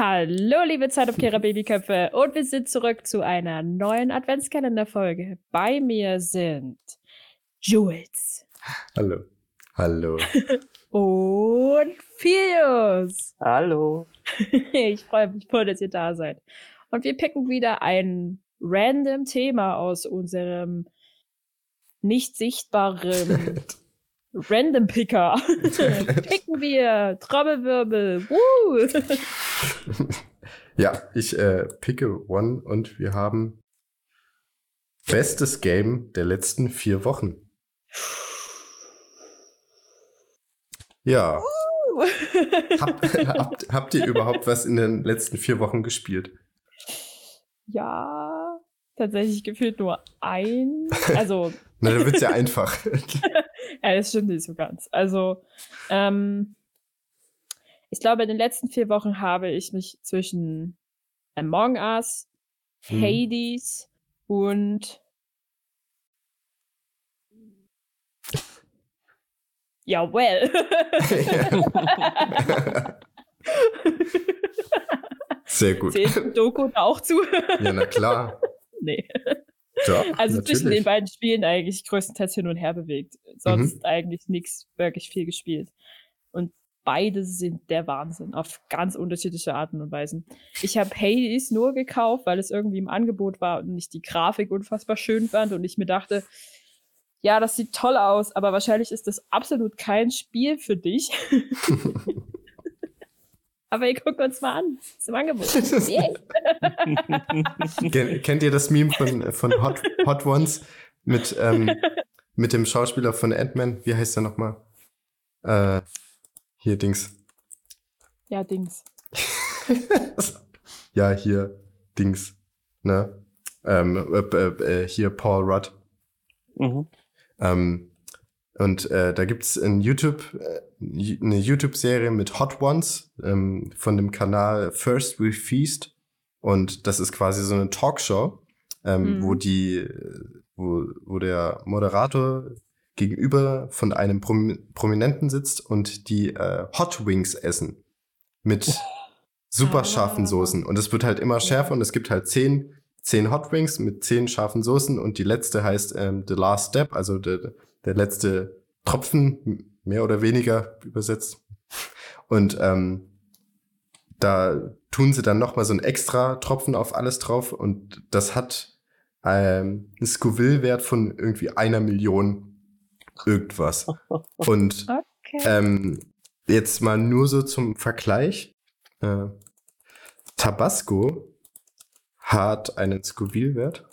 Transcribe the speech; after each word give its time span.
Hallo, 0.00 0.62
liebe 0.64 0.88
Zeitumkehrer 0.90 1.40
Babyköpfe. 1.40 2.10
Und 2.12 2.36
wir 2.36 2.44
sind 2.44 2.68
zurück 2.68 3.04
zu 3.04 3.20
einer 3.20 3.64
neuen 3.64 4.12
Adventskalenderfolge. 4.12 5.38
Bei 5.50 5.80
mir 5.80 6.20
sind 6.20 6.78
Jules. 7.60 8.46
Hallo. 8.96 9.24
Hallo. 9.74 10.16
Und 10.90 11.96
Filius. 12.16 13.34
Hallo. 13.40 14.06
Ich 14.72 15.02
freue 15.02 15.30
mich 15.30 15.48
voll, 15.50 15.64
dass 15.64 15.80
ihr 15.80 15.90
da 15.90 16.14
seid. 16.14 16.40
Und 16.92 17.02
wir 17.02 17.16
picken 17.16 17.48
wieder 17.48 17.82
ein 17.82 18.38
random 18.60 19.24
Thema 19.24 19.78
aus 19.78 20.06
unserem 20.06 20.86
nicht 22.02 22.36
sichtbaren 22.36 23.64
Random 24.32 24.86
Picker. 24.86 25.40
Picken 26.22 26.60
wir 26.60 27.18
Trommelwirbel. 27.18 28.28
Woo! 28.30 28.76
ja, 30.76 31.02
ich 31.14 31.38
äh, 31.38 31.66
picke 31.80 32.28
One 32.28 32.60
und 32.62 32.98
wir 32.98 33.12
haben 33.12 33.60
bestes 35.06 35.60
Game 35.60 36.12
der 36.12 36.24
letzten 36.24 36.68
vier 36.68 37.04
Wochen. 37.04 37.36
Ja. 41.04 41.42
Hab, 42.80 43.02
habt, 43.02 43.72
habt 43.72 43.94
ihr 43.94 44.06
überhaupt 44.06 44.46
was 44.46 44.64
in 44.64 44.76
den 44.76 45.02
letzten 45.02 45.36
vier 45.36 45.58
Wochen 45.58 45.82
gespielt? 45.82 46.30
Ja, 47.66 48.60
tatsächlich 48.96 49.42
gefühlt 49.42 49.78
nur 49.78 50.04
ein. 50.20 50.88
Also. 51.16 51.52
Na, 51.80 51.90
dann 51.90 52.06
wird's 52.06 52.20
ja 52.20 52.30
einfach. 52.30 52.84
ja, 53.82 53.94
das 53.94 54.10
stimmt 54.10 54.28
nicht 54.28 54.44
so 54.44 54.54
ganz. 54.54 54.88
Also, 54.92 55.42
ähm, 55.90 56.56
ich 57.90 58.00
glaube, 58.00 58.22
in 58.22 58.28
den 58.28 58.38
letzten 58.38 58.68
vier 58.68 58.88
Wochen 58.88 59.20
habe 59.20 59.50
ich 59.50 59.72
mich 59.72 59.98
zwischen 60.02 60.76
Among 61.34 61.76
Us, 61.76 62.28
hm. 62.86 63.02
Hades 63.02 63.90
und 64.26 65.02
ja, 69.84 70.10
well. 70.12 70.50
Sehr 75.46 75.76
gut. 75.76 75.92
Zählt 75.92 76.36
Doku 76.36 76.66
da 76.68 76.82
auch 76.82 77.00
zu? 77.00 77.22
ja, 77.60 77.72
na 77.72 77.86
klar. 77.86 78.40
Nee. 78.80 79.08
Ja, 79.88 80.04
also 80.16 80.36
natürlich. 80.36 80.44
zwischen 80.44 80.70
den 80.70 80.84
beiden 80.84 81.08
Spielen 81.08 81.42
eigentlich 81.42 81.84
größtenteils 81.84 82.32
hin 82.32 82.46
und 82.46 82.56
her 82.56 82.74
bewegt. 82.74 83.18
Sonst 83.36 83.78
mhm. 83.78 83.84
eigentlich 83.84 84.28
nichts 84.28 84.68
wirklich 84.76 85.10
viel 85.10 85.26
gespielt. 85.26 85.72
Und 86.30 86.52
beide 86.88 87.22
sind 87.22 87.68
der 87.68 87.86
Wahnsinn 87.86 88.32
auf 88.32 88.62
ganz 88.70 88.94
unterschiedliche 88.94 89.54
Arten 89.54 89.82
und 89.82 89.92
Weisen. 89.92 90.24
Ich 90.62 90.78
habe 90.78 90.88
Hades 90.88 91.50
nur 91.50 91.74
gekauft, 91.74 92.24
weil 92.24 92.38
es 92.38 92.50
irgendwie 92.50 92.78
im 92.78 92.88
Angebot 92.88 93.42
war 93.42 93.60
und 93.60 93.76
ich 93.76 93.90
die 93.90 94.00
Grafik 94.00 94.50
unfassbar 94.50 94.96
schön 94.96 95.28
fand 95.28 95.52
und 95.52 95.62
ich 95.64 95.76
mir 95.76 95.84
dachte, 95.84 96.24
ja, 97.20 97.40
das 97.40 97.56
sieht 97.56 97.74
toll 97.74 97.98
aus, 97.98 98.34
aber 98.34 98.52
wahrscheinlich 98.52 98.90
ist 98.90 99.06
das 99.06 99.22
absolut 99.30 99.76
kein 99.76 100.10
Spiel 100.10 100.56
für 100.56 100.78
dich. 100.78 101.10
aber 103.68 103.86
ihr 103.86 104.00
guckt 104.00 104.18
uns 104.18 104.40
mal 104.40 104.60
an. 104.60 104.78
Das 104.78 104.96
ist 104.96 105.08
im 105.10 105.14
Angebot. 105.14 105.46
Kennt 108.22 108.42
ihr 108.42 108.50
das 108.50 108.70
Meme 108.70 108.92
von, 108.92 109.30
von 109.32 109.62
Hot, 109.62 109.82
Hot 110.06 110.24
Ones 110.24 110.64
mit, 111.04 111.36
ähm, 111.38 111.70
mit 112.34 112.54
dem 112.54 112.64
Schauspieler 112.64 113.12
von 113.12 113.34
Ant-Man? 113.34 113.84
Wie 113.84 113.94
heißt 113.94 114.16
der 114.16 114.22
nochmal? 114.22 114.56
Äh, 115.42 115.82
hier, 116.58 116.76
Dings. 116.76 117.14
Ja, 118.28 118.44
Dings. 118.44 118.84
ja, 120.92 121.12
hier, 121.12 121.58
Dings. 121.98 122.34
Ne? 122.82 123.24
Ähm, 123.64 123.96
äh, 124.12 124.36
äh, 124.36 124.82
äh 124.82 124.88
hier 124.88 125.10
Paul 125.10 125.44
Rudd. 125.44 125.72
Mhm. 126.56 126.88
Ähm, 127.38 127.90
und 128.58 128.90
äh, 128.90 129.14
da 129.14 129.24
gibt's 129.24 129.56
in 129.56 129.80
YouTube 129.80 130.34
äh, 130.34 130.60
eine 130.80 131.38
YouTube-Serie 131.38 132.10
mit 132.10 132.38
Hot 132.38 132.60
Ones 132.60 133.10
ähm, 133.22 133.70
von 133.76 133.96
dem 133.96 134.10
Kanal 134.10 134.72
First 134.72 135.20
We 135.20 135.32
Feast. 135.32 135.94
Und 136.40 136.86
das 136.86 137.00
ist 137.00 137.12
quasi 137.12 137.42
so 137.44 137.54
eine 137.54 137.70
Talkshow, 137.70 138.40
ähm, 138.84 139.18
mhm. 139.18 139.22
wo 139.22 139.34
die, 139.34 139.88
wo, 140.56 140.86
wo 141.04 141.18
der 141.18 141.62
Moderator 141.64 142.50
gegenüber 142.98 143.68
von 143.70 143.94
einem 143.94 144.20
Prom 144.20 144.58
Prominenten 144.74 145.30
sitzt 145.30 145.64
und 145.64 146.10
die 146.10 146.34
äh, 146.34 146.66
Hot 146.76 147.06
Wings 147.06 147.34
essen 147.34 147.82
mit 148.42 148.78
super 149.48 149.84
scharfen 149.84 150.24
ah. 150.24 150.26
Soßen. 150.26 150.66
Und 150.66 150.78
es 150.78 150.92
wird 150.92 151.04
halt 151.04 151.20
immer 151.20 151.40
schärfer 151.40 151.72
und 151.72 151.80
es 151.80 151.92
gibt 151.92 152.10
halt 152.10 152.28
zehn, 152.28 152.74
zehn 153.00 153.30
Hot 153.30 153.50
Wings 153.52 153.78
mit 153.78 154.04
zehn 154.04 154.28
scharfen 154.28 154.62
Soßen 154.62 154.98
und 154.98 155.16
die 155.16 155.24
letzte 155.24 155.64
heißt 155.64 155.94
ähm, 155.96 156.24
The 156.28 156.34
Last 156.34 156.70
Step, 156.70 156.94
also 156.94 157.18
der, 157.18 157.54
der 157.86 157.94
letzte 157.94 158.62
Tropfen, 158.84 159.78
mehr 159.84 160.04
oder 160.04 160.20
weniger 160.20 160.78
übersetzt. 160.84 161.40
Und 162.28 162.58
ähm, 162.60 163.08
da 164.20 164.72
tun 164.90 165.12
sie 165.12 165.22
dann 165.22 165.38
nochmal 165.38 165.64
so 165.64 165.72
ein 165.72 165.80
extra 165.80 166.36
Tropfen 166.36 166.74
auf 166.74 166.94
alles 166.94 167.18
drauf 167.18 167.52
und 167.52 168.02
das 168.10 168.34
hat 168.34 168.76
ähm, 169.24 169.92
einen 169.98 170.06
Scoville-Wert 170.06 170.82
von 170.82 171.16
irgendwie 171.16 171.50
einer 171.56 171.80
Million 171.80 172.47
irgendwas. 173.26 173.86
Und 174.36 174.86
okay. 175.24 175.38
ähm, 175.44 176.00
jetzt 176.48 176.80
mal 176.80 176.98
nur 176.98 177.28
so 177.28 177.42
zum 177.42 177.76
Vergleich. 177.76 178.54
Äh, 179.00 179.26
Tabasco 180.36 181.34
hat 182.18 182.78
einen 182.78 183.02
Scoville-Wert 183.02 183.88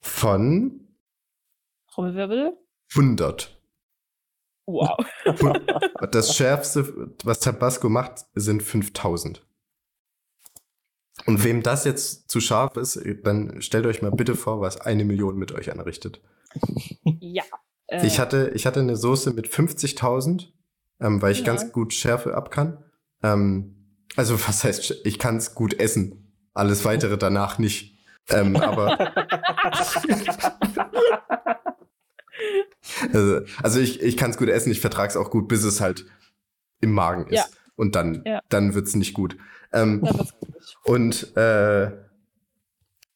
von 0.00 0.86
Trommelwirbel? 1.90 2.56
100. 2.94 3.58
Wow. 4.66 4.98
das 6.10 6.34
Schärfste, 6.34 7.14
was 7.24 7.40
Tabasco 7.40 7.88
macht, 7.88 8.26
sind 8.34 8.62
5000. 8.62 9.46
Und 11.24 11.42
wem 11.42 11.62
das 11.62 11.84
jetzt 11.84 12.30
zu 12.30 12.40
scharf 12.40 12.76
ist, 12.76 13.00
dann 13.22 13.62
stellt 13.62 13.86
euch 13.86 14.02
mal 14.02 14.10
bitte 14.10 14.34
vor, 14.34 14.60
was 14.60 14.80
eine 14.80 15.04
Million 15.04 15.36
mit 15.36 15.52
euch 15.52 15.72
anrichtet. 15.72 16.20
Ja. 17.20 17.44
Äh, 17.86 18.06
ich, 18.06 18.18
hatte, 18.18 18.50
ich 18.54 18.66
hatte 18.66 18.80
eine 18.80 18.96
Soße 18.96 19.32
mit 19.32 19.48
50.000, 19.48 20.48
ähm, 21.00 21.22
weil 21.22 21.32
ich 21.32 21.40
ja. 21.40 21.44
ganz 21.44 21.72
gut 21.72 21.92
Schärfe 21.92 22.34
ab 22.34 22.50
kann. 22.50 22.84
Ähm, 23.22 23.98
also 24.16 24.34
was 24.46 24.64
heißt, 24.64 25.02
ich 25.04 25.18
kann 25.18 25.36
es 25.36 25.54
gut 25.54 25.78
essen. 25.78 26.32
Alles 26.54 26.84
weitere 26.84 27.18
danach 27.18 27.58
nicht. 27.58 27.98
Ähm, 28.28 28.56
aber 28.56 28.98
Also, 33.12 33.40
also 33.62 33.80
ich, 33.80 34.02
ich 34.02 34.16
kann 34.16 34.30
es 34.30 34.36
gut 34.36 34.48
essen, 34.48 34.70
ich 34.70 34.80
vertrage 34.80 35.10
es 35.10 35.16
auch 35.16 35.30
gut, 35.30 35.48
bis 35.48 35.64
es 35.64 35.80
halt 35.80 36.06
im 36.80 36.92
Magen 36.92 37.26
ist. 37.26 37.36
Ja. 37.36 37.44
Und 37.74 37.94
dann, 37.94 38.22
ja. 38.24 38.40
dann 38.48 38.74
wird's 38.74 38.94
nicht 38.94 39.14
gut. 39.14 39.36
Ähm, 39.72 40.00
gut. 40.00 40.34
Und 40.84 41.36
äh, 41.36 41.90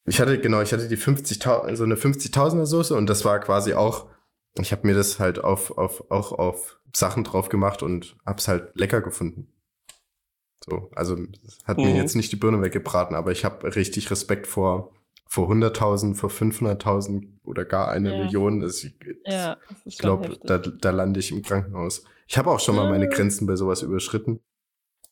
ich 0.05 0.19
hatte, 0.19 0.39
genau, 0.39 0.61
ich 0.61 0.73
hatte 0.73 0.87
die 0.87 0.97
50.000, 0.97 1.75
so 1.75 1.83
eine 1.83 1.95
50.000er 1.95 2.65
Soße 2.65 2.95
und 2.95 3.07
das 3.07 3.25
war 3.25 3.39
quasi 3.39 3.73
auch, 3.73 4.07
ich 4.59 4.71
habe 4.71 4.87
mir 4.87 4.95
das 4.95 5.19
halt 5.19 5.43
auf, 5.43 5.77
auf, 5.77 6.09
auch 6.11 6.31
auf 6.31 6.79
Sachen 6.95 7.23
drauf 7.23 7.49
gemacht 7.49 7.83
und 7.83 8.17
hab's 8.25 8.47
halt 8.47 8.75
lecker 8.75 9.01
gefunden. 9.01 9.47
So, 10.63 10.91
also 10.95 11.17
hat 11.65 11.77
mhm. 11.77 11.85
mir 11.85 11.95
jetzt 11.95 12.15
nicht 12.15 12.31
die 12.31 12.35
Birne 12.35 12.61
weggebraten, 12.61 13.15
aber 13.15 13.31
ich 13.31 13.45
habe 13.45 13.75
richtig 13.75 14.11
Respekt 14.11 14.47
vor 14.47 14.93
vor 15.31 15.49
100.000, 15.49 16.15
vor 16.15 16.29
500.000 16.29 17.25
oder 17.45 17.63
gar 17.63 17.87
eine 17.87 18.11
ja. 18.11 18.25
Million. 18.25 18.61
Also 18.61 18.87
ich, 18.87 18.95
ja, 19.25 19.57
ich 19.85 19.97
glaube, 19.97 20.37
da, 20.43 20.57
da 20.57 20.89
lande 20.89 21.21
ich 21.21 21.31
im 21.31 21.41
Krankenhaus. 21.41 22.03
Ich 22.27 22.37
habe 22.37 22.51
auch 22.51 22.59
schon 22.59 22.75
mal 22.75 22.89
meine 22.89 23.07
Grenzen 23.07 23.47
bei 23.47 23.55
sowas 23.55 23.81
überschritten. 23.81 24.41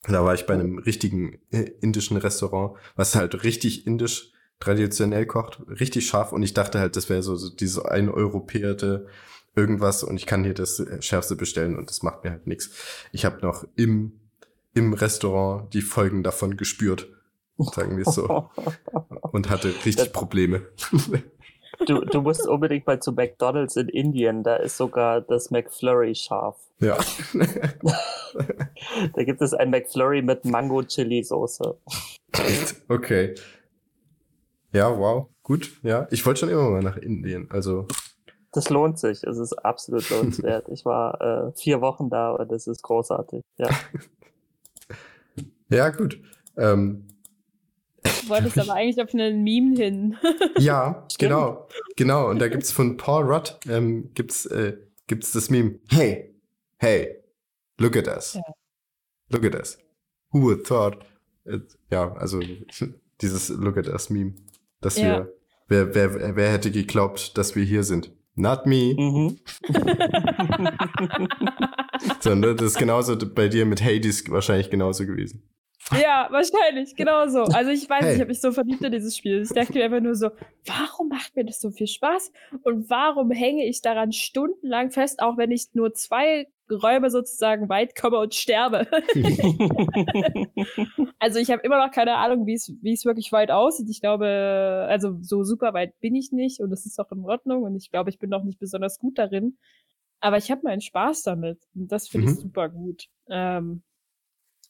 Da 0.10 0.26
war 0.26 0.34
ich 0.34 0.46
bei 0.46 0.56
einem 0.56 0.78
richtigen 0.78 1.40
äh, 1.52 1.72
indischen 1.80 2.18
Restaurant, 2.18 2.78
was 2.98 3.16
halt 3.16 3.46
richtig 3.46 3.88
indisch 3.88 4.34
traditionell 4.60 5.26
kocht, 5.26 5.62
richtig 5.68 6.08
scharf. 6.08 6.32
Und 6.32 6.44
ich 6.44 6.54
dachte 6.54 6.80
halt, 6.80 6.96
das 6.96 7.10
wäre 7.10 7.24
so, 7.24 7.36
so 7.36 7.50
diese 7.50 7.90
eineuropäerte 7.90 9.08
irgendwas 9.56 10.04
und 10.04 10.16
ich 10.16 10.26
kann 10.26 10.44
hier 10.44 10.54
das 10.54 10.82
Schärfste 11.00 11.36
bestellen 11.36 11.78
und 11.78 11.90
das 11.90 12.04
macht 12.04 12.24
mir 12.24 12.32
halt 12.32 12.48
nichts. 12.48 12.72
Ich 13.12 13.26
habe 13.26 13.42
noch 13.42 13.66
im, 13.76 14.20
im 14.74 14.94
Restaurant 14.94 15.74
die 15.74 15.82
Folgen 15.82 16.24
davon 16.24 16.56
gespürt 16.56 17.08
sagen 17.66 17.98
wir 17.98 18.08
es 18.08 18.16
so. 18.16 18.50
Und 19.32 19.50
hatte 19.50 19.74
richtig 19.86 20.14
Probleme. 20.14 20.68
Du, 21.86 22.02
du 22.02 22.22
musst 22.22 22.46
unbedingt 22.46 22.86
mal 22.88 23.00
zu 23.00 23.14
McDonalds 23.14 23.78
in 23.78 23.88
Indien, 23.88 24.44
da 24.44 24.58
ist 24.58 24.76
sogar 24.76 25.22
das 25.22 25.50
McFlurry 25.50 26.14
scharf. 26.14 26.58
Ja. 26.82 26.98
da 29.14 29.24
gibt 29.24 29.42
es 29.42 29.54
ein 29.54 29.70
McFlurry 29.70 30.22
mit 30.22 30.44
Mango-Chili-Soße. 30.44 31.78
Okay. 32.90 33.36
Ja, 34.72 34.98
wow. 34.98 35.28
Gut, 35.44 35.80
ja. 35.84 36.08
Ich 36.12 36.26
wollte 36.26 36.42
schon 36.42 36.50
immer 36.50 36.70
mal 36.70 36.84
nach 36.84 36.98
Indien, 36.98 37.50
also. 37.52 37.88
Das 38.52 38.70
lohnt 38.70 39.00
sich. 39.00 39.24
Es 39.24 39.38
ist 39.38 39.54
absolut 39.54 40.10
lohnenswert. 40.12 40.68
Ich 40.70 40.86
war 40.86 41.22
äh, 41.22 41.52
vier 41.58 41.82
Wochen 41.82 42.10
da 42.10 42.32
und 42.32 42.52
es 42.52 42.68
ist 42.68 42.82
großartig, 42.84 43.44
ja. 43.58 43.70
Ja, 45.72 45.90
gut. 45.90 46.20
Ähm, 46.58 47.06
Du 48.04 48.30
wolltest 48.30 48.58
aber 48.58 48.74
eigentlich 48.74 49.02
auf 49.02 49.14
einen 49.14 49.44
Meme 49.44 49.76
hin. 49.76 50.18
ja, 50.58 51.06
genau. 51.18 51.68
Genau. 51.96 52.30
Und 52.30 52.40
da 52.40 52.48
gibt's 52.48 52.72
von 52.72 52.98
Paul 52.98 53.24
Rudd, 53.32 53.60
ähm, 53.68 54.12
gibt's, 54.14 54.46
äh, 54.46 54.78
gibt's 55.08 55.32
das 55.32 55.50
Meme. 55.50 55.80
Hey, 55.90 56.34
hey, 56.78 57.24
look 57.78 57.98
at 57.98 58.08
us. 58.08 58.36
Ja. 58.36 58.42
Look 59.30 59.44
at 59.44 59.56
us. 59.56 59.78
Who 60.32 60.42
would 60.42 60.66
thought? 60.66 60.98
It, 61.46 61.78
ja, 61.92 62.14
also 62.14 62.40
dieses 63.22 63.50
Look 63.50 63.78
at 63.78 63.88
us 63.88 64.10
Meme. 64.10 64.36
Dass 64.82 64.98
ja. 64.98 65.04
wir, 65.04 65.34
wer, 65.68 65.96
wer, 65.96 66.36
wer 66.36 66.52
hätte 66.52 66.72
geglaubt, 66.72 67.38
dass 67.38 67.56
wir 67.56 67.64
hier 67.64 67.84
sind? 67.84 68.12
Not 68.36 68.66
me. 68.66 68.96
Mhm. 68.98 69.38
so, 72.22 72.36
ne, 72.36 72.56
das 72.56 72.68
ist 72.68 72.78
genauso 72.78 73.18
bei 73.18 73.50
dir 73.50 73.66
mit 73.66 73.84
Hades 73.84 74.30
wahrscheinlich 74.30 74.70
genauso 74.70 75.06
gewesen. 75.06 75.44
Ja, 75.92 76.28
wahrscheinlich, 76.30 76.96
genau 76.96 77.28
so. 77.28 77.44
Also 77.44 77.72
ich 77.72 77.90
weiß 77.90 78.04
hey. 78.04 78.14
ich 78.14 78.20
habe 78.20 78.30
mich 78.30 78.42
so 78.42 78.52
verliebt 78.52 78.84
in 78.84 78.92
dieses 78.92 79.18
Spiel. 79.18 79.42
Ich 79.42 79.50
dachte 79.50 79.74
mir 79.74 79.86
einfach 79.86 80.02
nur 80.02 80.16
so, 80.16 80.30
warum 80.66 81.10
macht 81.10 81.36
mir 81.36 81.46
das 81.46 81.60
so 81.60 81.72
viel 81.72 81.88
Spaß? 81.88 82.32
Und 82.64 82.90
warum 82.90 83.32
hänge 83.32 83.66
ich 83.66 83.82
daran 83.82 84.12
stundenlang 84.12 84.92
fest, 84.92 85.22
auch 85.22 85.38
wenn 85.38 85.52
ich 85.52 85.68
nur 85.74 85.94
zwei 85.94 86.48
Räume 86.72 87.10
sozusagen 87.10 87.70
weit 87.70 87.96
komme 87.96 88.20
und 88.20 88.36
sterbe? 88.36 88.88
also 91.20 91.40
ich 91.40 91.50
habe 91.50 91.64
immer 91.64 91.84
noch 91.84 91.92
keine 91.92 92.18
Ahnung, 92.18 92.46
wie 92.46 92.54
es 92.54 92.72
wie 92.82 92.94
es 92.94 93.06
wirklich 93.06 93.32
weit 93.32 93.50
aussieht. 93.50 93.90
Ich 93.90 94.02
glaube, 94.02 94.86
also 94.90 95.18
so 95.22 95.44
super 95.44 95.74
weit 95.74 96.00
bin 96.00 96.16
ich 96.16 96.32
nicht 96.32 96.60
und 96.60 96.70
das 96.70 96.86
ist 96.86 97.00
auch 97.00 97.12
in 97.12 97.24
Ordnung 97.24 97.64
und 97.64 97.76
ich 97.76 97.90
glaube, 97.90 98.10
ich 98.10 98.20
bin 98.20 98.30
noch 98.30 98.44
nicht 98.44 98.60
besonders 98.60 99.00
gut 99.00 99.18
darin. 99.18 99.58
Aber 100.22 100.38
ich 100.38 100.52
habe 100.52 100.62
meinen 100.64 100.82
Spaß 100.82 101.24
damit 101.24 101.60
und 101.76 101.92
das 101.92 102.08
finde 102.08 102.28
mhm. 102.28 102.34
ich 102.34 102.40
super 102.40 102.70
gut. 102.70 103.06
Ähm, 103.30 103.84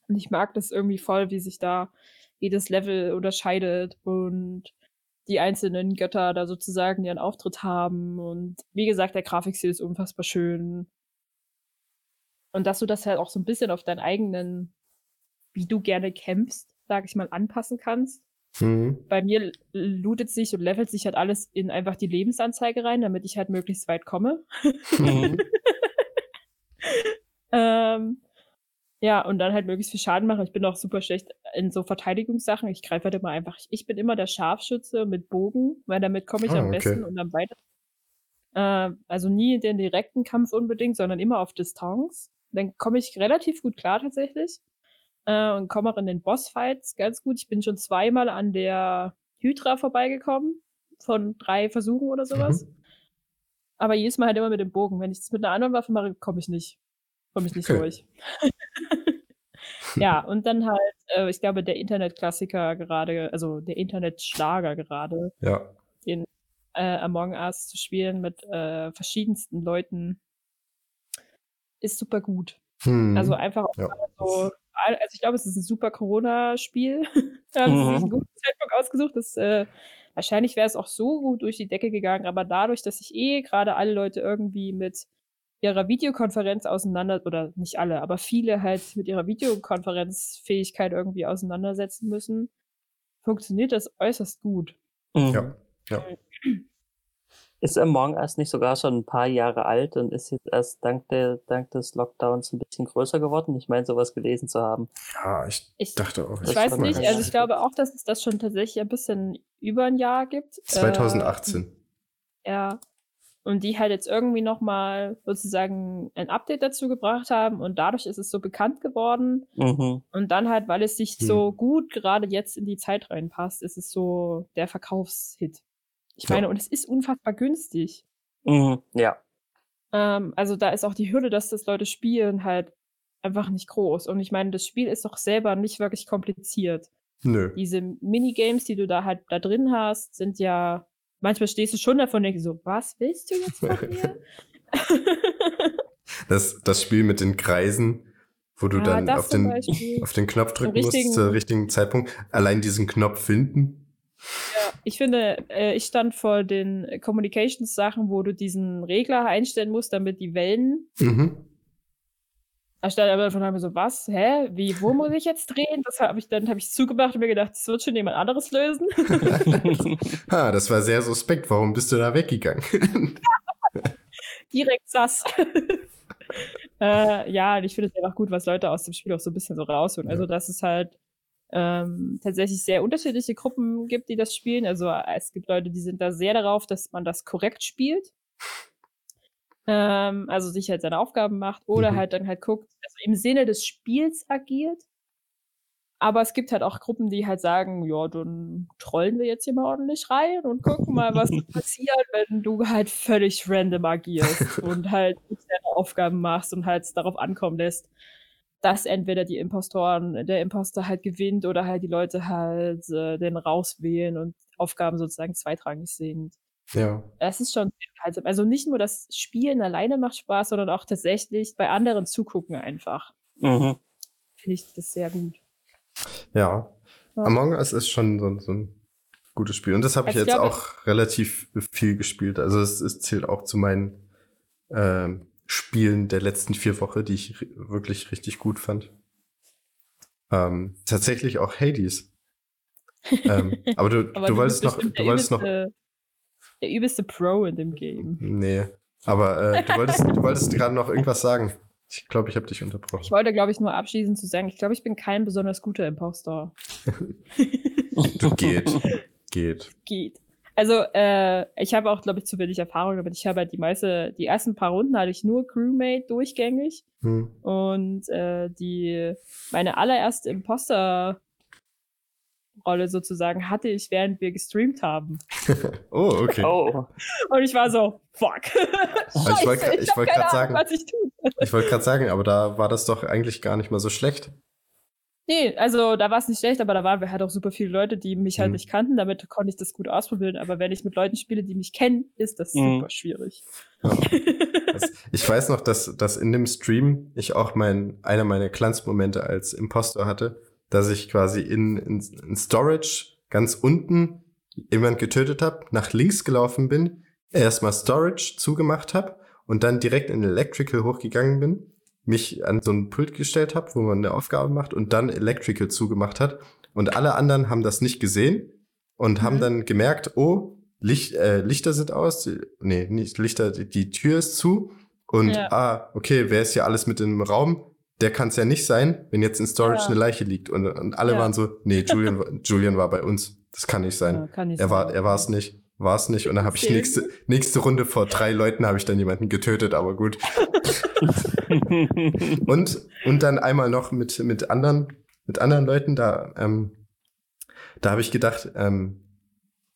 und 0.09 0.17
ich 0.17 0.29
mag 0.29 0.53
das 0.53 0.71
irgendwie 0.71 0.97
voll, 0.97 1.29
wie 1.29 1.39
sich 1.39 1.59
da 1.59 1.91
jedes 2.39 2.69
Level 2.69 3.13
unterscheidet 3.13 3.97
und 4.03 4.63
die 5.27 5.39
einzelnen 5.39 5.93
Götter 5.93 6.33
da 6.33 6.47
sozusagen 6.47 7.05
ihren 7.05 7.19
Auftritt 7.19 7.61
haben. 7.61 8.19
Und 8.19 8.55
wie 8.73 8.87
gesagt, 8.87 9.13
der 9.13 9.21
Grafikstil 9.21 9.69
ist 9.69 9.81
unfassbar 9.81 10.23
schön. 10.23 10.87
Und 12.51 12.65
dass 12.65 12.79
du 12.79 12.87
das 12.87 13.05
halt 13.05 13.19
auch 13.19 13.29
so 13.29 13.39
ein 13.39 13.45
bisschen 13.45 13.69
auf 13.69 13.83
deinen 13.83 13.99
eigenen, 13.99 14.73
wie 15.53 15.67
du 15.67 15.81
gerne 15.81 16.11
kämpfst, 16.11 16.67
sag 16.87 17.05
ich 17.05 17.15
mal, 17.15 17.27
anpassen 17.29 17.77
kannst. 17.77 18.23
Mhm. 18.59 19.05
Bei 19.07 19.21
mir 19.21 19.51
lootet 19.71 20.31
sich 20.31 20.55
und 20.55 20.61
levelt 20.61 20.89
sich 20.89 21.05
halt 21.05 21.15
alles 21.15 21.47
in 21.53 21.69
einfach 21.69 21.95
die 21.95 22.07
Lebensanzeige 22.07 22.83
rein, 22.83 23.01
damit 23.01 23.23
ich 23.23 23.37
halt 23.37 23.49
möglichst 23.49 23.87
weit 23.87 24.05
komme. 24.05 24.43
Mhm. 24.97 25.37
ähm, 27.51 28.21
ja, 29.01 29.21
und 29.25 29.39
dann 29.39 29.53
halt 29.53 29.65
möglichst 29.65 29.91
viel 29.91 29.99
Schaden 29.99 30.27
machen. 30.27 30.43
Ich 30.43 30.51
bin 30.51 30.65
auch 30.65 30.75
super 30.75 31.01
schlecht 31.01 31.29
in 31.53 31.71
so 31.71 31.83
Verteidigungssachen. 31.83 32.67
Ich 32.67 32.81
greife 32.81 33.05
halt 33.05 33.15
immer 33.15 33.29
einfach, 33.29 33.57
ich 33.69 33.85
bin 33.85 33.97
immer 33.97 34.15
der 34.17 34.27
Scharfschütze 34.27 35.05
mit 35.05 35.29
Bogen, 35.29 35.83
weil 35.85 36.01
damit 36.01 36.27
komme 36.27 36.45
ich 36.45 36.51
ah, 36.51 36.59
am 36.59 36.67
okay. 36.67 36.77
besten 36.77 37.03
und 37.05 37.17
am 37.17 37.31
weitesten. 37.31 37.63
Äh, 38.55 38.91
also 39.07 39.29
nie 39.29 39.55
in 39.55 39.61
den 39.61 39.77
direkten 39.77 40.23
Kampf 40.25 40.51
unbedingt, 40.51 40.97
sondern 40.97 41.19
immer 41.19 41.39
auf 41.39 41.53
Distanz. 41.53 42.29
Dann 42.51 42.75
komme 42.77 42.97
ich 42.97 43.15
relativ 43.17 43.61
gut 43.61 43.77
klar 43.77 44.01
tatsächlich. 44.01 44.59
Äh, 45.25 45.53
und 45.53 45.69
komme 45.69 45.91
auch 45.91 45.97
in 45.97 46.05
den 46.05 46.21
Bossfights 46.21 46.95
ganz 46.95 47.23
gut. 47.23 47.39
Ich 47.39 47.47
bin 47.47 47.61
schon 47.61 47.77
zweimal 47.77 48.27
an 48.27 48.51
der 48.51 49.15
Hydra 49.37 49.77
vorbeigekommen. 49.77 50.61
Von 51.01 51.37
drei 51.37 51.69
Versuchen 51.69 52.09
oder 52.09 52.25
sowas. 52.25 52.65
Mhm. 52.65 52.75
Aber 53.77 53.93
jedes 53.93 54.17
Mal 54.17 54.27
halt 54.27 54.37
immer 54.37 54.49
mit 54.49 54.59
dem 54.59 54.71
Bogen. 54.71 54.99
Wenn 54.99 55.11
ich 55.11 55.19
das 55.19 55.31
mit 55.31 55.45
einer 55.45 55.53
anderen 55.53 55.71
Waffe 55.71 55.93
mache, 55.93 56.13
komme 56.15 56.39
ich 56.39 56.49
nicht. 56.49 56.77
Komme 57.33 57.47
ich 57.47 57.55
nicht 57.55 57.69
okay. 57.69 57.79
durch. 57.79 58.05
ja, 59.95 60.19
und 60.21 60.45
dann 60.45 60.65
halt, 60.65 60.95
äh, 61.15 61.29
ich 61.29 61.39
glaube, 61.39 61.63
der 61.63 61.75
Internetklassiker 61.75 62.75
gerade, 62.75 63.31
also 63.31 63.59
der 63.59 63.77
Internetschlager 63.77 64.75
gerade, 64.75 65.31
ja. 65.41 65.69
den 66.05 66.25
äh, 66.73 66.97
Among 66.97 67.33
Us 67.33 67.67
zu 67.67 67.77
spielen 67.77 68.21
mit 68.21 68.43
äh, 68.43 68.91
verschiedensten 68.91 69.63
Leuten, 69.63 70.19
ist 71.81 71.97
super 71.97 72.21
gut. 72.21 72.59
Hm. 72.83 73.17
Also 73.17 73.33
einfach 73.33 73.65
auch 73.65 73.77
ja. 73.77 73.89
so, 74.17 74.51
also 74.85 74.99
ich 75.13 75.21
glaube, 75.21 75.35
es 75.35 75.45
ist 75.45 75.55
ein 75.57 75.63
super 75.63 75.91
Corona-Spiel. 75.91 77.03
da 77.53 77.61
haben 77.61 77.75
sie 77.75 77.83
sich 77.83 77.95
einen 77.95 78.03
mhm. 78.05 78.09
guten 78.09 78.35
Zeitpunkt 78.35 78.73
ausgesucht. 78.73 79.15
Das, 79.15 79.37
äh, 79.37 79.65
wahrscheinlich 80.13 80.55
wäre 80.55 80.67
es 80.67 80.75
auch 80.75 80.87
so 80.87 81.21
gut 81.21 81.41
durch 81.41 81.57
die 81.57 81.67
Decke 81.67 81.91
gegangen, 81.91 82.25
aber 82.25 82.45
dadurch, 82.45 82.81
dass 82.81 82.97
sich 82.97 83.13
eh 83.13 83.41
gerade 83.41 83.75
alle 83.75 83.93
Leute 83.93 84.21
irgendwie 84.21 84.73
mit 84.73 85.05
ihrer 85.61 85.87
Videokonferenz 85.87 86.65
auseinander, 86.65 87.21
oder 87.25 87.51
nicht 87.55 87.79
alle, 87.79 88.01
aber 88.01 88.17
viele 88.17 88.61
halt 88.61 88.95
mit 88.95 89.07
ihrer 89.07 89.27
Videokonferenzfähigkeit 89.27 90.91
irgendwie 90.93 91.25
auseinandersetzen 91.25 92.09
müssen, 92.09 92.49
funktioniert 93.23 93.71
das 93.71 93.91
äußerst 93.99 94.41
gut. 94.41 94.75
Mhm. 95.13 95.33
Ja, 95.33 95.55
ja. 95.89 96.03
Ist 97.61 97.77
Among 97.77 98.15
Us 98.15 98.37
nicht 98.37 98.49
sogar 98.49 98.77
schon 98.77 98.99
ein 98.99 99.05
paar 99.05 99.25
Jahre 99.25 99.65
alt 99.65 99.97
und 99.97 100.13
ist 100.13 100.31
jetzt 100.31 100.47
erst 100.49 100.79
dank, 100.81 101.09
der, 101.09 101.41
dank 101.47 101.69
des 101.71 101.93
Lockdowns 101.93 102.53
ein 102.53 102.59
bisschen 102.59 102.85
größer 102.85 103.19
geworden? 103.19 103.57
Ich 103.57 103.67
meine, 103.67 103.85
sowas 103.85 104.13
gelesen 104.13 104.47
zu 104.47 104.61
haben. 104.61 104.87
Ja, 105.13 105.45
ich, 105.45 105.69
ich 105.77 105.93
dachte 105.93 106.25
auch. 106.29 106.41
Ich 106.41 106.55
weiß 106.55 106.77
nicht, 106.77 107.05
also 107.05 107.19
ich 107.19 107.31
glaube 107.31 107.59
auch, 107.59 107.71
dass 107.75 107.93
es 107.93 108.05
das 108.05 108.23
schon 108.23 108.39
tatsächlich 108.39 108.79
ein 108.79 108.87
bisschen 108.87 109.39
über 109.59 109.83
ein 109.83 109.97
Jahr 109.97 110.25
gibt. 110.25 110.55
2018. 110.55 111.69
Äh, 112.43 112.51
ja, 112.51 112.79
und 113.49 113.63
die 113.63 113.79
halt 113.79 113.89
jetzt 113.89 114.07
irgendwie 114.07 114.41
nochmal 114.41 115.17
sozusagen 115.25 116.11
ein 116.13 116.29
Update 116.29 116.61
dazu 116.61 116.87
gebracht 116.87 117.31
haben 117.31 117.61
und 117.61 117.79
dadurch 117.79 118.05
ist 118.05 118.19
es 118.19 118.29
so 118.29 118.39
bekannt 118.39 118.79
geworden. 118.79 119.47
Mhm. 119.55 120.03
Und 120.11 120.27
dann 120.29 120.49
halt, 120.49 120.67
weil 120.67 120.83
es 120.83 120.97
sich 120.97 121.19
mhm. 121.19 121.25
so 121.25 121.51
gut 121.51 121.91
gerade 121.91 122.27
jetzt 122.27 122.57
in 122.57 122.65
die 122.65 122.77
Zeit 122.77 123.09
reinpasst, 123.09 123.63
ist 123.63 123.75
es 123.75 123.89
so 123.89 124.47
der 124.55 124.67
Verkaufshit. 124.67 125.63
Ich 126.15 126.29
meine, 126.29 126.47
und 126.47 126.59
es 126.59 126.67
ist 126.67 126.87
unfassbar 126.87 127.33
günstig. 127.33 128.05
Mhm. 128.43 128.83
Ja. 128.93 129.17
Ähm, 129.93 130.31
also 130.35 130.55
da 130.55 130.69
ist 130.69 130.85
auch 130.85 130.93
die 130.93 131.11
Hürde, 131.11 131.31
dass 131.31 131.49
das 131.49 131.65
Leute 131.65 131.87
spielen, 131.87 132.43
halt 132.43 132.71
einfach 133.23 133.49
nicht 133.49 133.67
groß. 133.67 134.05
Und 134.05 134.19
ich 134.19 134.31
meine, 134.31 134.51
das 134.51 134.67
Spiel 134.67 134.87
ist 134.87 135.05
doch 135.05 135.17
selber 135.17 135.55
nicht 135.55 135.79
wirklich 135.79 136.05
kompliziert. 136.05 136.91
Nö. 137.23 137.51
Diese 137.55 137.81
Minigames, 137.81 138.65
die 138.65 138.75
du 138.75 138.85
da 138.85 139.05
halt 139.05 139.21
da 139.29 139.39
drin 139.39 139.71
hast, 139.71 140.13
sind 140.13 140.37
ja 140.37 140.85
manchmal 141.21 141.47
stehst 141.47 141.73
du 141.73 141.77
schon 141.77 141.97
davon 141.97 142.17
und 142.17 142.23
denkst 142.23 142.43
so, 142.43 142.59
was 142.63 142.95
willst 142.99 143.31
du 143.31 143.35
jetzt 143.35 143.59
von 143.59 143.89
mir? 143.89 144.19
das, 146.29 146.61
das 146.63 146.81
Spiel 146.81 147.03
mit 147.03 147.19
den 147.19 147.37
Kreisen, 147.37 148.03
wo 148.57 148.67
du 148.67 148.77
ja, 148.77 148.83
dann 148.83 149.09
auf 149.09 149.29
den, 149.29 149.51
auf 150.01 150.13
den 150.13 150.27
Knopf 150.27 150.53
drücken 150.53 150.81
musst 150.81 151.13
zur 151.13 151.31
richtigen 151.31 151.69
Zeitpunkt. 151.69 152.11
Allein 152.31 152.61
diesen 152.61 152.87
Knopf 152.87 153.23
finden. 153.23 153.85
Ja, 154.53 154.73
ich 154.83 154.97
finde, 154.97 155.45
äh, 155.49 155.75
ich 155.75 155.85
stand 155.85 156.13
vor 156.13 156.43
den 156.43 156.99
Communications-Sachen, 157.01 158.09
wo 158.09 158.21
du 158.21 158.33
diesen 158.33 158.83
Regler 158.83 159.25
einstellen 159.25 159.71
musst, 159.71 159.93
damit 159.93 160.19
die 160.19 160.33
Wellen 160.33 160.89
mhm. 160.99 161.37
Anstatt 162.81 163.09
aber 163.09 163.29
von 163.29 163.41
mir 163.41 163.59
so, 163.59 163.75
was? 163.75 164.07
Hä? 164.07 164.49
Wie, 164.51 164.79
wo 164.79 164.93
muss 164.93 165.11
ich 165.11 165.25
jetzt 165.25 165.47
drehen? 165.47 165.81
Das 165.83 165.99
habe 165.99 166.17
ich 166.17 166.29
dann 166.29 166.47
habe 166.47 166.59
ich 166.59 166.71
zugemacht 166.71 167.13
und 167.13 167.19
mir 167.19 167.27
gedacht, 167.27 167.51
das 167.51 167.67
wird 167.67 167.83
schon 167.83 167.95
jemand 167.95 168.15
anderes 168.15 168.51
lösen. 168.51 168.87
ha, 170.31 170.51
das 170.51 170.69
war 170.69 170.81
sehr 170.81 171.01
suspekt. 171.01 171.49
Warum 171.49 171.73
bist 171.73 171.91
du 171.91 171.97
da 171.97 172.13
weggegangen? 172.13 172.63
Direkt 174.53 174.89
sass. 174.89 175.25
äh, 176.79 177.29
ja, 177.29 177.61
ich 177.61 177.75
finde 177.75 177.89
es 177.89 177.95
einfach 178.01 178.15
gut, 178.15 178.31
was 178.31 178.45
Leute 178.45 178.69
aus 178.69 178.83
dem 178.85 178.93
Spiel 178.93 179.13
auch 179.13 179.19
so 179.19 179.29
ein 179.29 179.33
bisschen 179.33 179.57
so 179.57 179.63
rausholen. 179.63 180.09
Also, 180.09 180.25
dass 180.25 180.47
es 180.47 180.63
halt 180.63 180.97
ähm, 181.51 182.21
tatsächlich 182.23 182.63
sehr 182.63 182.81
unterschiedliche 182.81 183.33
Gruppen 183.35 183.87
gibt, 183.87 184.07
die 184.07 184.15
das 184.15 184.33
spielen. 184.33 184.65
Also, 184.65 184.89
es 184.89 185.33
gibt 185.33 185.49
Leute, 185.49 185.69
die 185.69 185.81
sind 185.81 185.99
da 185.99 186.13
sehr 186.13 186.33
darauf, 186.33 186.65
dass 186.65 186.93
man 186.93 187.03
das 187.03 187.25
korrekt 187.25 187.61
spielt 187.61 188.13
ähm, 189.69 190.25
also 190.29 190.49
sich 190.49 190.69
halt 190.71 190.81
seine 190.81 190.99
Aufgaben 190.99 191.37
macht 191.37 191.61
oder 191.67 191.91
mhm. 191.91 191.95
halt 191.97 192.13
dann 192.13 192.27
halt 192.27 192.41
guckt, 192.41 192.69
also 192.83 192.95
im 193.03 193.15
Sinne 193.15 193.45
des 193.45 193.65
Spiels 193.65 194.25
agiert. 194.27 194.81
Aber 196.01 196.21
es 196.21 196.33
gibt 196.33 196.51
halt 196.53 196.63
auch 196.63 196.79
Gruppen, 196.79 197.09
die 197.09 197.27
halt 197.27 197.41
sagen, 197.41 197.85
ja, 197.85 198.07
dann 198.07 198.69
trollen 198.79 199.19
wir 199.19 199.25
jetzt 199.25 199.43
hier 199.43 199.53
mal 199.53 199.65
ordentlich 199.65 200.09
rein 200.09 200.41
und 200.45 200.63
gucken 200.63 200.95
mal, 200.95 201.13
was 201.13 201.29
passiert, 201.53 202.05
wenn 202.13 202.41
du 202.41 202.65
halt 202.65 202.89
völlig 202.89 203.47
random 203.49 203.83
agierst 203.85 204.59
und 204.63 204.89
halt 204.91 205.17
deine 205.29 205.75
Aufgaben 205.75 206.21
machst 206.21 206.53
und 206.53 206.65
halt 206.65 206.85
darauf 206.95 207.19
ankommen 207.19 207.57
lässt, 207.57 207.89
dass 208.61 208.85
entweder 208.85 209.25
die 209.25 209.37
Impostoren, 209.37 210.25
der 210.25 210.41
Imposter 210.41 210.87
halt 210.87 211.03
gewinnt 211.03 211.45
oder 211.45 211.65
halt 211.65 211.83
die 211.83 211.87
Leute 211.87 212.27
halt 212.27 212.89
äh, 212.89 213.17
den 213.17 213.37
rauswählen 213.37 214.17
und 214.17 214.35
Aufgaben 214.57 214.97
sozusagen 214.97 215.35
zweitrangig 215.35 215.89
sind. 215.89 216.33
Ja. 216.73 217.03
Es 217.19 217.39
ist 217.39 217.53
schon 217.53 217.71
unterhaltsam. 217.99 218.25
Also 218.25 218.43
nicht 218.43 218.67
nur 218.67 218.77
das 218.77 219.07
Spielen 219.11 219.61
alleine 219.61 219.97
macht 219.97 220.17
Spaß, 220.17 220.49
sondern 220.49 220.69
auch 220.69 220.85
tatsächlich 220.85 221.55
bei 221.55 221.69
anderen 221.69 222.05
zugucken 222.05 222.55
einfach. 222.55 223.13
Mhm. 223.37 223.77
Finde 224.35 224.53
ich 224.53 224.73
das 224.73 224.91
sehr 224.91 225.09
gut. 225.09 225.35
Ja. 226.33 226.69
ja. 227.15 227.23
Among 227.23 227.53
Us 227.53 227.73
ist 227.73 227.89
schon 227.89 228.19
so, 228.19 228.39
so 228.39 228.53
ein 228.53 228.75
gutes 229.35 229.55
Spiel. 229.55 229.73
Und 229.73 229.81
das 229.81 229.95
habe 229.95 230.09
ich 230.09 230.15
also 230.15 230.27
jetzt 230.27 230.35
glaube, 230.35 230.53
auch 230.53 230.85
relativ 230.85 231.49
viel 231.71 231.97
gespielt. 231.97 232.39
Also 232.39 232.59
es, 232.61 232.81
es 232.81 232.99
zählt 232.99 233.27
auch 233.27 233.43
zu 233.43 233.57
meinen 233.57 234.09
ähm, 234.69 235.27
Spielen 235.45 236.07
der 236.07 236.21
letzten 236.21 236.53
vier 236.53 236.79
Wochen, 236.79 237.03
die 237.03 237.15
ich 237.15 237.41
wirklich 237.55 238.11
richtig 238.11 238.37
gut 238.37 238.59
fand. 238.59 238.91
ähm, 240.31 240.75
tatsächlich 240.85 241.39
auch 241.39 241.59
Hades. 241.59 242.11
ähm, 243.23 243.57
aber 243.75 243.89
du, 243.89 244.11
aber 244.13 244.27
du, 244.27 244.33
du 244.33 244.37
wolltest 244.37 244.63
noch, 244.63 244.77
du 244.77 245.05
wolltest 245.05 245.31
noch. 245.31 245.41
Der 246.61 246.69
übelste 246.69 247.03
Pro 247.03 247.45
in 247.45 247.55
dem 247.55 247.75
Game. 247.75 248.17
Nee. 248.19 248.65
Aber 249.05 249.53
äh, 249.53 249.63
du 249.63 249.77
wolltest, 249.77 249.99
du 250.01 250.23
wolltest 250.23 250.53
gerade 250.53 250.75
noch 250.75 250.89
irgendwas 250.89 251.21
sagen. 251.21 251.53
Ich 251.89 252.07
glaube, 252.07 252.29
ich 252.29 252.35
habe 252.35 252.45
dich 252.45 252.61
unterbrochen. 252.61 253.01
Ich 253.03 253.11
wollte, 253.11 253.33
glaube 253.33 253.51
ich, 253.51 253.59
nur 253.59 253.73
abschließend 253.73 254.17
zu 254.17 254.27
sagen, 254.27 254.47
ich 254.47 254.57
glaube, 254.57 254.73
ich 254.73 254.83
bin 254.83 254.95
kein 254.95 255.25
besonders 255.25 255.61
guter 255.61 255.87
Impostor. 255.87 256.53
du 257.35 258.29
geht. 258.35 258.71
Geht. 259.31 259.69
Geht. 259.85 260.19
Also, 260.55 260.83
äh, 260.93 261.45
ich 261.55 261.73
habe 261.73 261.89
auch, 261.89 262.01
glaube 262.01 262.19
ich, 262.19 262.25
zu 262.25 262.37
wenig 262.37 262.59
Erfahrung 262.59 262.97
damit. 262.97 263.15
Ich 263.17 263.25
habe 263.25 263.39
halt 263.39 263.53
die 263.53 263.57
meiste, 263.57 264.13
die 264.17 264.25
ersten 264.25 264.55
paar 264.55 264.71
Runden 264.71 264.97
hatte 264.97 265.09
ich 265.09 265.23
nur 265.23 265.47
Crewmate 265.47 266.05
durchgängig. 266.07 266.83
Hm. 267.01 267.31
Und 267.41 268.09
äh, 268.09 268.49
die, 268.49 269.13
meine 269.51 269.77
allererste 269.77 270.29
Imposter 270.29 271.21
Rolle 272.65 272.87
sozusagen 272.87 273.49
hatte 273.49 273.67
ich, 273.67 273.91
während 273.91 274.21
wir 274.21 274.31
gestreamt 274.31 274.81
haben. 274.81 275.19
oh, 275.91 276.11
okay. 276.21 276.43
Oh. 276.43 276.85
Und 277.29 277.43
ich 277.43 277.53
war 277.53 277.69
so, 277.69 278.01
fuck. 278.13 278.41
Also 279.13 279.31
ich 279.31 279.45
wollte 279.45 279.75
ich 279.75 279.95
wollt 279.95 280.09
gerade 280.09 280.31
sagen, 280.31 280.53
was 280.53 280.71
ich 280.71 280.85
tue. 280.85 281.31
ich 281.39 281.53
wollte 281.53 281.69
gerade 281.69 281.83
sagen, 281.83 282.09
aber 282.09 282.23
da 282.23 282.57
war 282.57 282.69
das 282.69 282.85
doch 282.85 283.03
eigentlich 283.03 283.41
gar 283.41 283.57
nicht 283.57 283.71
mal 283.71 283.79
so 283.79 283.89
schlecht. 283.89 284.31
Nee, 285.29 285.55
also 285.57 285.95
da 285.95 286.09
war 286.09 286.17
es 286.17 286.27
nicht 286.27 286.39
schlecht, 286.39 286.59
aber 286.59 286.73
da 286.73 286.83
waren 286.83 287.01
wir 287.01 287.11
halt 287.11 287.21
auch 287.21 287.29
super 287.29 287.51
viele 287.51 287.69
Leute, 287.69 287.97
die 287.97 288.15
mich 288.15 288.39
halt 288.39 288.49
mhm. 288.49 288.53
nicht 288.53 288.67
kannten. 288.67 288.97
Damit 288.97 289.29
konnte 289.29 289.51
ich 289.51 289.57
das 289.57 289.73
gut 289.73 289.87
ausprobieren. 289.87 290.37
Aber 290.37 290.57
wenn 290.57 290.71
ich 290.71 290.83
mit 290.83 290.95
Leuten 290.95 291.15
spiele, 291.15 291.43
die 291.43 291.53
mich 291.53 291.71
kennen, 291.71 292.05
ist 292.15 292.39
das 292.39 292.55
mhm. 292.55 292.77
super 292.77 292.89
schwierig. 292.89 293.43
Ja. 293.83 293.91
das, 294.73 294.91
ich 295.11 295.29
weiß 295.29 295.49
noch, 295.49 295.61
dass, 295.61 295.95
dass 295.95 296.17
in 296.17 296.31
dem 296.31 296.47
Stream 296.47 297.11
ich 297.13 297.35
auch 297.35 297.53
mein, 297.53 297.99
einer 298.01 298.23
meiner 298.23 298.49
Glanzmomente 298.49 299.23
als 299.23 299.53
Impostor 299.53 300.07
hatte, 300.07 300.41
dass 300.69 300.89
ich 300.89 301.09
quasi 301.09 301.41
in, 301.41 301.77
in, 301.77 302.01
in 302.27 302.35
Storage 302.35 303.17
ganz 303.29 303.55
unten 303.55 304.23
jemand 304.71 304.99
getötet 304.99 305.41
habe, 305.41 305.65
nach 305.71 305.93
links 305.93 306.23
gelaufen 306.23 306.69
bin, 306.69 307.03
erstmal 307.31 307.73
Storage 307.73 308.35
zugemacht 308.37 308.93
habe 308.93 309.15
und 309.45 309.63
dann 309.63 309.79
direkt 309.79 310.09
in 310.09 310.23
Electrical 310.23 310.83
hochgegangen 310.83 311.39
bin 311.39 311.73
mich 312.09 312.45
an 312.45 312.61
so 312.61 312.71
ein 312.71 312.89
Pult 312.89 313.13
gestellt 313.13 313.55
habe, 313.55 313.73
wo 313.75 313.81
man 313.81 313.99
eine 313.99 314.13
Aufgabe 314.13 314.51
macht 314.51 314.73
und 314.73 314.91
dann 314.91 315.09
Electrical 315.09 315.69
zugemacht 315.69 316.19
hat. 316.19 316.39
Und 316.73 316.95
alle 316.95 317.15
anderen 317.15 317.49
haben 317.49 317.63
das 317.63 317.81
nicht 317.81 317.99
gesehen 318.01 318.51
und 318.97 319.19
mhm. 319.19 319.21
haben 319.21 319.39
dann 319.39 319.65
gemerkt, 319.65 320.17
oh, 320.17 320.57
Licht, 320.81 321.13
äh, 321.13 321.41
Lichter 321.41 321.73
sind 321.73 321.91
aus. 321.91 322.29
Nee, 322.59 322.87
nicht 322.89 323.17
Lichter, 323.17 323.51
die, 323.51 323.69
die 323.69 323.91
Tür 323.91 324.19
ist 324.19 324.37
zu. 324.37 324.71
Und 325.07 325.31
ja. 325.31 325.51
ah, 325.51 325.89
okay, 325.93 326.25
wer 326.29 326.41
ist 326.41 326.53
hier 326.53 326.65
alles 326.65 326.87
mit 326.87 326.99
im 326.99 327.21
Raum? 327.21 327.63
Der 328.01 328.11
kann 328.11 328.29
es 328.29 328.35
ja 328.35 328.45
nicht 328.45 328.65
sein, 328.65 329.07
wenn 329.11 329.21
jetzt 329.21 329.39
in 329.39 329.47
Storage 329.47 329.81
ja. 329.81 329.87
eine 329.87 329.95
Leiche 329.95 330.23
liegt. 330.23 330.49
Und, 330.49 330.67
und 330.67 330.97
alle 330.97 331.13
ja. 331.13 331.19
waren 331.19 331.33
so, 331.33 331.49
nee, 331.63 331.83
Julian, 331.87 332.41
Julian 332.43 332.77
war 332.77 332.89
bei 332.89 333.03
uns. 333.03 333.37
Das 333.51 333.67
kann 333.67 333.81
nicht 333.81 333.97
sein. 333.97 334.29
Kann 334.31 334.49
nicht 334.49 334.59
er 334.59 334.69
war, 334.69 334.93
er 334.93 335.03
war 335.03 335.15
es 335.15 335.27
nicht 335.27 335.59
war 335.79 335.95
es 335.95 336.09
nicht. 336.09 336.27
Und 336.27 336.35
dann 336.35 336.45
habe 336.45 336.57
ich 336.57 336.69
nächste, 336.69 337.09
nächste 337.25 337.59
Runde 337.59 337.85
vor 337.85 338.05
drei 338.05 338.31
Leuten 338.31 338.65
habe 338.65 338.77
ich 338.77 338.85
dann 338.85 338.99
jemanden 338.99 339.29
getötet, 339.29 339.73
aber 339.73 339.95
gut. 339.95 340.17
und, 342.45 342.85
und 343.05 343.23
dann 343.23 343.39
einmal 343.39 343.69
noch 343.69 343.91
mit, 343.91 344.19
mit 344.19 344.51
anderen, 344.51 344.89
mit 345.25 345.39
anderen 345.39 345.65
Leuten, 345.65 345.95
da, 345.95 346.33
ähm, 346.37 346.71
da 347.81 347.91
habe 347.91 348.01
ich 348.01 348.11
gedacht, 348.11 348.51
ähm, 348.55 349.05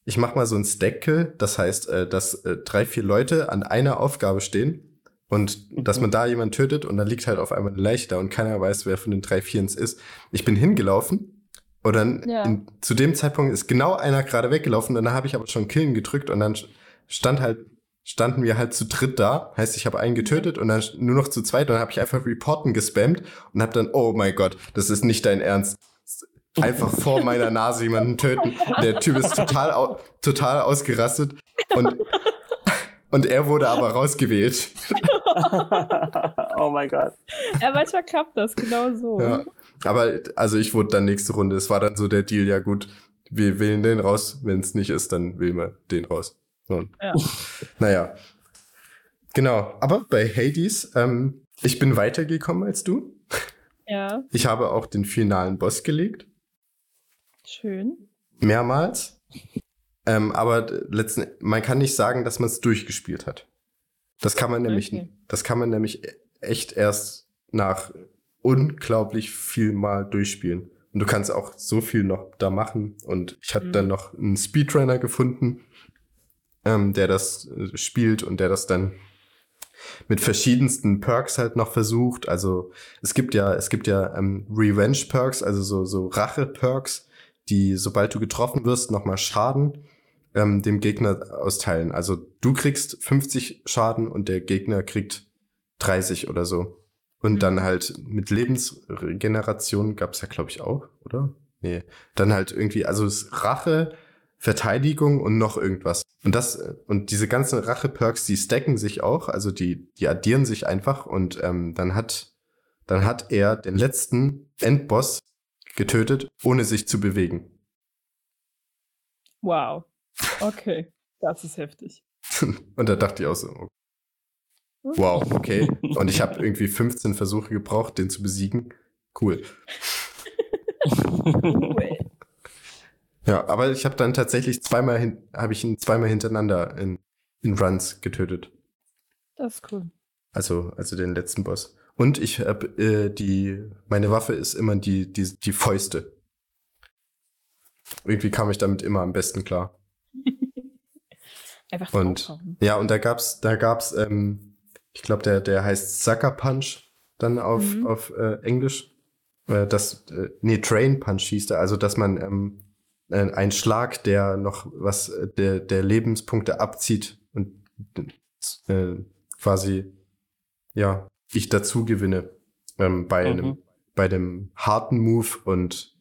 ich 0.06 0.18
mache 0.18 0.36
mal 0.36 0.46
so 0.46 0.58
ein 0.58 0.66
Stack-Kill, 0.66 1.34
das 1.38 1.58
heißt, 1.58 1.88
äh, 1.90 2.08
dass 2.08 2.36
äh, 2.44 2.58
drei, 2.58 2.86
vier 2.86 3.04
Leute 3.04 3.50
an 3.50 3.64
einer 3.64 4.02
Aufgabe 4.02 4.42
stehen 4.42 4.93
und 5.34 5.68
dass 5.72 6.00
man 6.00 6.12
da 6.12 6.26
jemanden 6.26 6.52
tötet 6.52 6.86
und 6.86 6.98
dann 6.98 7.08
liegt 7.08 7.28
halt 7.28 7.40
auf 7.40 7.52
einmal 7.52 7.74
eine 7.74 7.82
Leiche 7.82 8.08
da 8.08 8.18
und 8.18 8.30
keiner 8.30 8.60
weiß, 8.60 8.86
wer 8.86 8.98
von 8.98 9.12
den 9.12 9.22
drei 9.22 9.42
Vierens 9.42 9.76
ist. 9.76 10.00
Ich 10.32 10.46
bin 10.46 10.56
hingelaufen 10.56 11.50
und 11.82 11.96
dann 11.96 12.24
ja. 12.28 12.44
in, 12.44 12.68
zu 12.82 12.94
dem 12.94 13.16
Zeitpunkt 13.16 13.54
ist 13.54 13.68
genau 13.68 13.96
einer 13.96 14.24
gerade 14.24 14.52
weggelaufen 14.52 14.96
und 14.96 15.04
dann 15.04 15.14
habe 15.14 15.28
ich 15.28 15.36
aber 15.36 15.48
schon 15.48 15.68
Killen 15.68 15.94
gedrückt 15.94 16.30
und 16.30 16.40
dann 16.40 16.56
stand 17.08 17.42
halt 17.42 17.66
standen 18.06 18.44
wir 18.44 18.58
halt 18.58 18.74
zu 18.74 18.86
dritt 18.86 19.18
da, 19.18 19.54
heißt 19.56 19.78
ich 19.78 19.86
habe 19.86 19.98
einen 19.98 20.14
getötet 20.14 20.58
und 20.58 20.68
dann 20.68 20.84
nur 20.98 21.16
noch 21.16 21.30
zu 21.30 21.42
zweit 21.42 21.70
und 21.70 21.76
dann 21.76 21.82
habe 21.82 21.92
ich 21.92 22.02
einfach 22.02 22.26
Reporten 22.26 22.74
gespammt 22.74 23.24
und 23.54 23.62
habe 23.62 23.74
dann 23.74 23.90
oh 23.94 24.14
mein 24.14 24.36
Gott, 24.36 24.58
das 24.74 24.90
ist 24.90 25.04
nicht 25.04 25.26
dein 25.26 25.42
Ernst. 25.42 25.78
Einfach 26.62 26.92
vor 26.92 27.24
meiner 27.24 27.50
Nase 27.50 27.84
jemanden 27.84 28.16
töten. 28.16 28.54
Der 28.84 29.00
Typ 29.00 29.18
ist 29.18 29.36
total 29.36 29.98
total 30.22 30.62
ausgerastet 30.62 31.34
und 31.74 31.98
und 33.14 33.28
er 33.28 33.46
wurde 33.46 33.70
aber 33.70 33.92
rausgewählt. 33.92 34.72
oh 36.58 36.72
mein 36.72 36.90
Gott. 36.90 37.14
Ja, 37.62 37.72
manchmal 37.72 38.04
klappt 38.04 38.36
das 38.36 38.56
genau 38.56 38.92
so. 38.96 39.22
Ja. 39.22 39.46
Aber 39.84 40.20
also 40.36 40.58
ich 40.58 40.74
wurde 40.74 40.90
dann 40.90 41.06
nächste 41.06 41.34
Runde. 41.34 41.56
Es 41.56 41.70
war 41.70 41.80
dann 41.80 41.96
so 41.96 42.08
der 42.08 42.24
Deal, 42.24 42.48
ja 42.48 42.58
gut, 42.58 42.88
wir 43.30 43.60
wählen 43.60 43.84
den 43.84 44.00
raus. 44.00 44.40
Wenn 44.44 44.62
es 44.62 44.74
nicht 44.74 44.90
ist, 44.90 45.12
dann 45.12 45.40
wählen 45.40 45.58
wir 45.58 45.78
den 45.92 46.06
raus. 46.06 46.40
Ja. 46.68 47.14
Naja. 47.78 48.16
Genau. 49.36 49.76
Aber 49.80 50.06
bei 50.10 50.28
Hades, 50.28 50.92
ähm, 50.96 51.46
ich 51.62 51.78
bin 51.78 51.96
weitergekommen 51.96 52.64
als 52.64 52.84
du. 52.84 53.16
Ja. 53.86 54.24
Ich 54.32 54.48
habe 54.48 54.72
auch 54.72 54.88
den 54.88 55.06
finalen 55.06 55.60
Boss 55.60 55.84
gelegt. 55.84 56.26
Schön. 57.46 58.10
Mehrmals. 58.40 59.22
Ähm, 60.06 60.32
aber 60.32 60.68
letzten, 60.90 61.28
man 61.40 61.62
kann 61.62 61.78
nicht 61.78 61.96
sagen, 61.96 62.26
dass 62.26 62.40
man 62.40 62.48
es 62.48 62.60
durchgespielt 62.60 63.26
hat. 63.26 63.48
Das 64.20 64.36
kann 64.36 64.52
man 64.52 64.62
nämlich, 64.62 64.94
okay. 64.94 65.10
das 65.28 65.44
kann 65.44 65.60
man 65.60 65.70
nämlich 65.70 66.02
echt 66.42 66.74
erst 66.74 67.28
nach 67.52 67.92
unglaublich 68.42 69.32
viel 69.32 69.72
mal 69.72 70.04
durchspielen. 70.04 70.70
Und 70.94 71.00
du 71.00 71.06
kannst 71.06 71.32
auch 71.32 71.54
so 71.58 71.82
viel 71.82 72.04
noch 72.04 72.32
da 72.38 72.50
machen. 72.50 72.96
Und 73.06 73.38
ich 73.42 73.56
hatte 73.56 73.68
mhm. 73.68 73.72
dann 73.72 73.88
noch 73.88 74.14
einen 74.14 74.38
Speedrunner 74.38 75.00
gefunden, 75.00 75.62
ähm, 76.66 76.94
der 76.94 77.08
das 77.08 77.48
äh, 77.48 77.76
spielt 77.78 78.24
und 78.24 78.40
der 78.40 78.50
das 78.50 78.68
dann 78.68 78.94
mit 80.08 80.22
verschiedensten 80.22 81.00
Perks 81.02 81.38
halt 81.38 81.56
noch 81.56 81.72
versucht. 81.72 82.30
Also 82.30 82.72
es 83.02 83.14
gibt 83.14 83.34
ja, 83.34 83.54
es 83.54 83.70
gibt 83.70 83.88
ja 83.88 84.16
ähm, 84.16 84.46
Revenge-Perks, 84.50 85.44
also 85.44 85.62
so, 85.62 85.86
so 85.86 86.08
Rache-Perks, 86.08 87.08
die, 87.50 87.76
sobald 87.76 88.14
du 88.14 88.20
getroffen 88.20 88.64
wirst, 88.66 88.92
nochmal 88.92 89.18
Schaden 89.18 89.86
ähm, 90.36 90.62
dem 90.62 90.80
Gegner 90.80 91.20
austeilen. 91.32 91.92
Also 91.92 92.16
du 92.42 92.54
kriegst 92.54 93.04
50 93.04 93.64
Schaden 93.66 94.08
und 94.08 94.30
der 94.30 94.42
Gegner 94.42 94.84
kriegt 94.84 95.28
30 95.80 96.30
oder 96.30 96.46
so. 96.46 96.84
Und 97.20 97.34
mhm. 97.34 97.40
dann 97.40 97.64
halt 97.64 97.94
mit 98.06 98.30
Lebensregeneration 98.30 99.96
gab's 99.96 100.22
ja, 100.22 100.28
glaube 100.28 100.50
ich, 100.50 100.62
auch, 100.62 100.88
oder? 101.06 101.34
Nee. 101.62 101.84
Dann 102.16 102.34
halt 102.34 102.52
irgendwie, 102.52 102.86
also 102.86 103.08
Rache, 103.32 103.96
Verteidigung 104.38 105.22
und 105.22 105.38
noch 105.38 105.58
irgendwas. 105.58 106.04
Und 106.24 106.36
das, 106.36 106.58
und 106.88 107.12
diese 107.12 107.30
ganzen 107.30 107.60
Rache-Perks, 107.60 108.26
die 108.26 108.36
stacken 108.36 108.78
sich 108.78 109.02
auch, 109.02 109.30
also 109.30 109.52
die, 109.52 109.90
die 109.94 110.08
addieren 110.08 110.46
sich 110.46 110.68
einfach 110.68 111.06
und 111.06 111.42
ähm, 111.42 111.74
dann 111.74 111.96
hat, 111.96 112.34
dann 112.86 113.06
hat 113.06 113.32
er 113.32 113.56
den 113.56 113.78
letzten 113.78 114.52
Endboss 114.60 115.20
getötet, 115.78 116.28
ohne 116.44 116.66
sich 116.66 116.90
zu 116.90 117.00
bewegen. 117.00 117.58
Wow. 119.42 119.86
Okay. 120.40 120.92
Das 121.20 121.44
ist 121.44 121.58
heftig. 121.58 122.04
und 122.76 122.90
da 122.90 122.96
dachte 122.96 123.24
ich 123.24 123.28
auch 123.28 123.36
so, 123.36 123.70
Wow, 124.84 125.32
okay. 125.32 125.68
Und 125.96 126.10
ich 126.10 126.20
habe 126.22 126.44
irgendwie 126.44 126.68
15 126.68 127.14
Versuche 127.14 127.50
gebraucht, 127.50 127.98
den 127.98 128.10
zu 128.10 128.22
besiegen. 128.22 128.74
Cool. 129.20 129.42
cool. 131.44 131.98
Ja, 133.26 133.48
aber 133.48 133.72
ich 133.72 133.86
habe 133.86 133.96
dann 133.96 134.14
tatsächlich 134.14 134.62
zweimal 134.62 135.00
hin, 135.00 135.30
habe 135.34 135.54
ich 135.54 135.64
ihn 135.64 135.80
zweimal 135.80 136.10
hintereinander 136.10 136.78
in, 136.78 137.00
in 137.42 137.58
Runs 137.58 138.02
getötet. 138.02 138.52
Das 139.38 139.56
ist 139.56 139.72
cool. 139.72 139.90
Also, 140.34 140.74
also 140.76 140.98
den 140.98 141.16
letzten 141.16 141.46
Boss. 141.46 141.78
Und 141.96 142.18
ich 142.18 142.42
habe 142.42 142.68
äh, 142.78 143.10
die, 143.10 143.64
meine 143.88 144.12
Waffe 144.12 144.34
ist 144.34 144.56
immer 144.56 144.76
die, 144.76 145.12
die, 145.14 145.40
die 145.40 145.54
Fäuste. 145.54 146.18
Irgendwie 148.04 148.32
kam 148.32 148.50
ich 148.50 148.58
damit 148.58 148.82
immer 148.82 149.02
am 149.02 149.14
besten 149.14 149.46
klar. 149.46 149.80
Einfach 151.74 151.92
und 151.94 152.38
ja, 152.62 152.76
und 152.76 152.92
da 152.92 153.00
gab's, 153.00 153.40
da 153.42 153.56
gab's 153.56 153.94
ähm, 153.94 154.54
ich 154.94 155.02
glaube, 155.02 155.24
der, 155.24 155.42
der 155.42 155.64
heißt 155.64 156.04
Sucker 156.04 156.32
Punch 156.32 156.92
dann 157.18 157.40
auf, 157.40 157.76
mhm. 157.76 157.88
auf 157.88 158.12
äh, 158.16 158.36
Englisch. 158.44 158.92
Äh, 159.48 159.66
das, 159.66 160.06
äh, 160.12 160.30
nee, 160.42 160.60
Train 160.60 161.00
Punch 161.00 161.24
hieß 161.24 161.48
der, 161.48 161.60
also 161.60 161.78
dass 161.78 161.98
man 161.98 162.22
ähm, 162.22 162.60
äh, 163.10 163.32
ein 163.32 163.52
Schlag, 163.52 164.04
der 164.04 164.38
noch 164.38 164.68
was 164.74 165.10
äh, 165.10 165.28
der, 165.28 165.60
der 165.60 165.84
Lebenspunkte 165.84 166.60
abzieht 166.60 167.20
und 167.34 167.64
äh, 168.68 168.96
quasi, 169.42 169.92
ja, 170.74 171.08
ich 171.32 171.50
dazu 171.50 171.86
gewinne 171.86 172.30
ähm, 172.78 173.08
bei 173.08 173.24
mhm. 173.24 173.32
einem, 173.32 173.58
bei 173.96 174.08
dem 174.08 174.52
harten 174.56 175.00
Move 175.00 175.40
und 175.46 175.98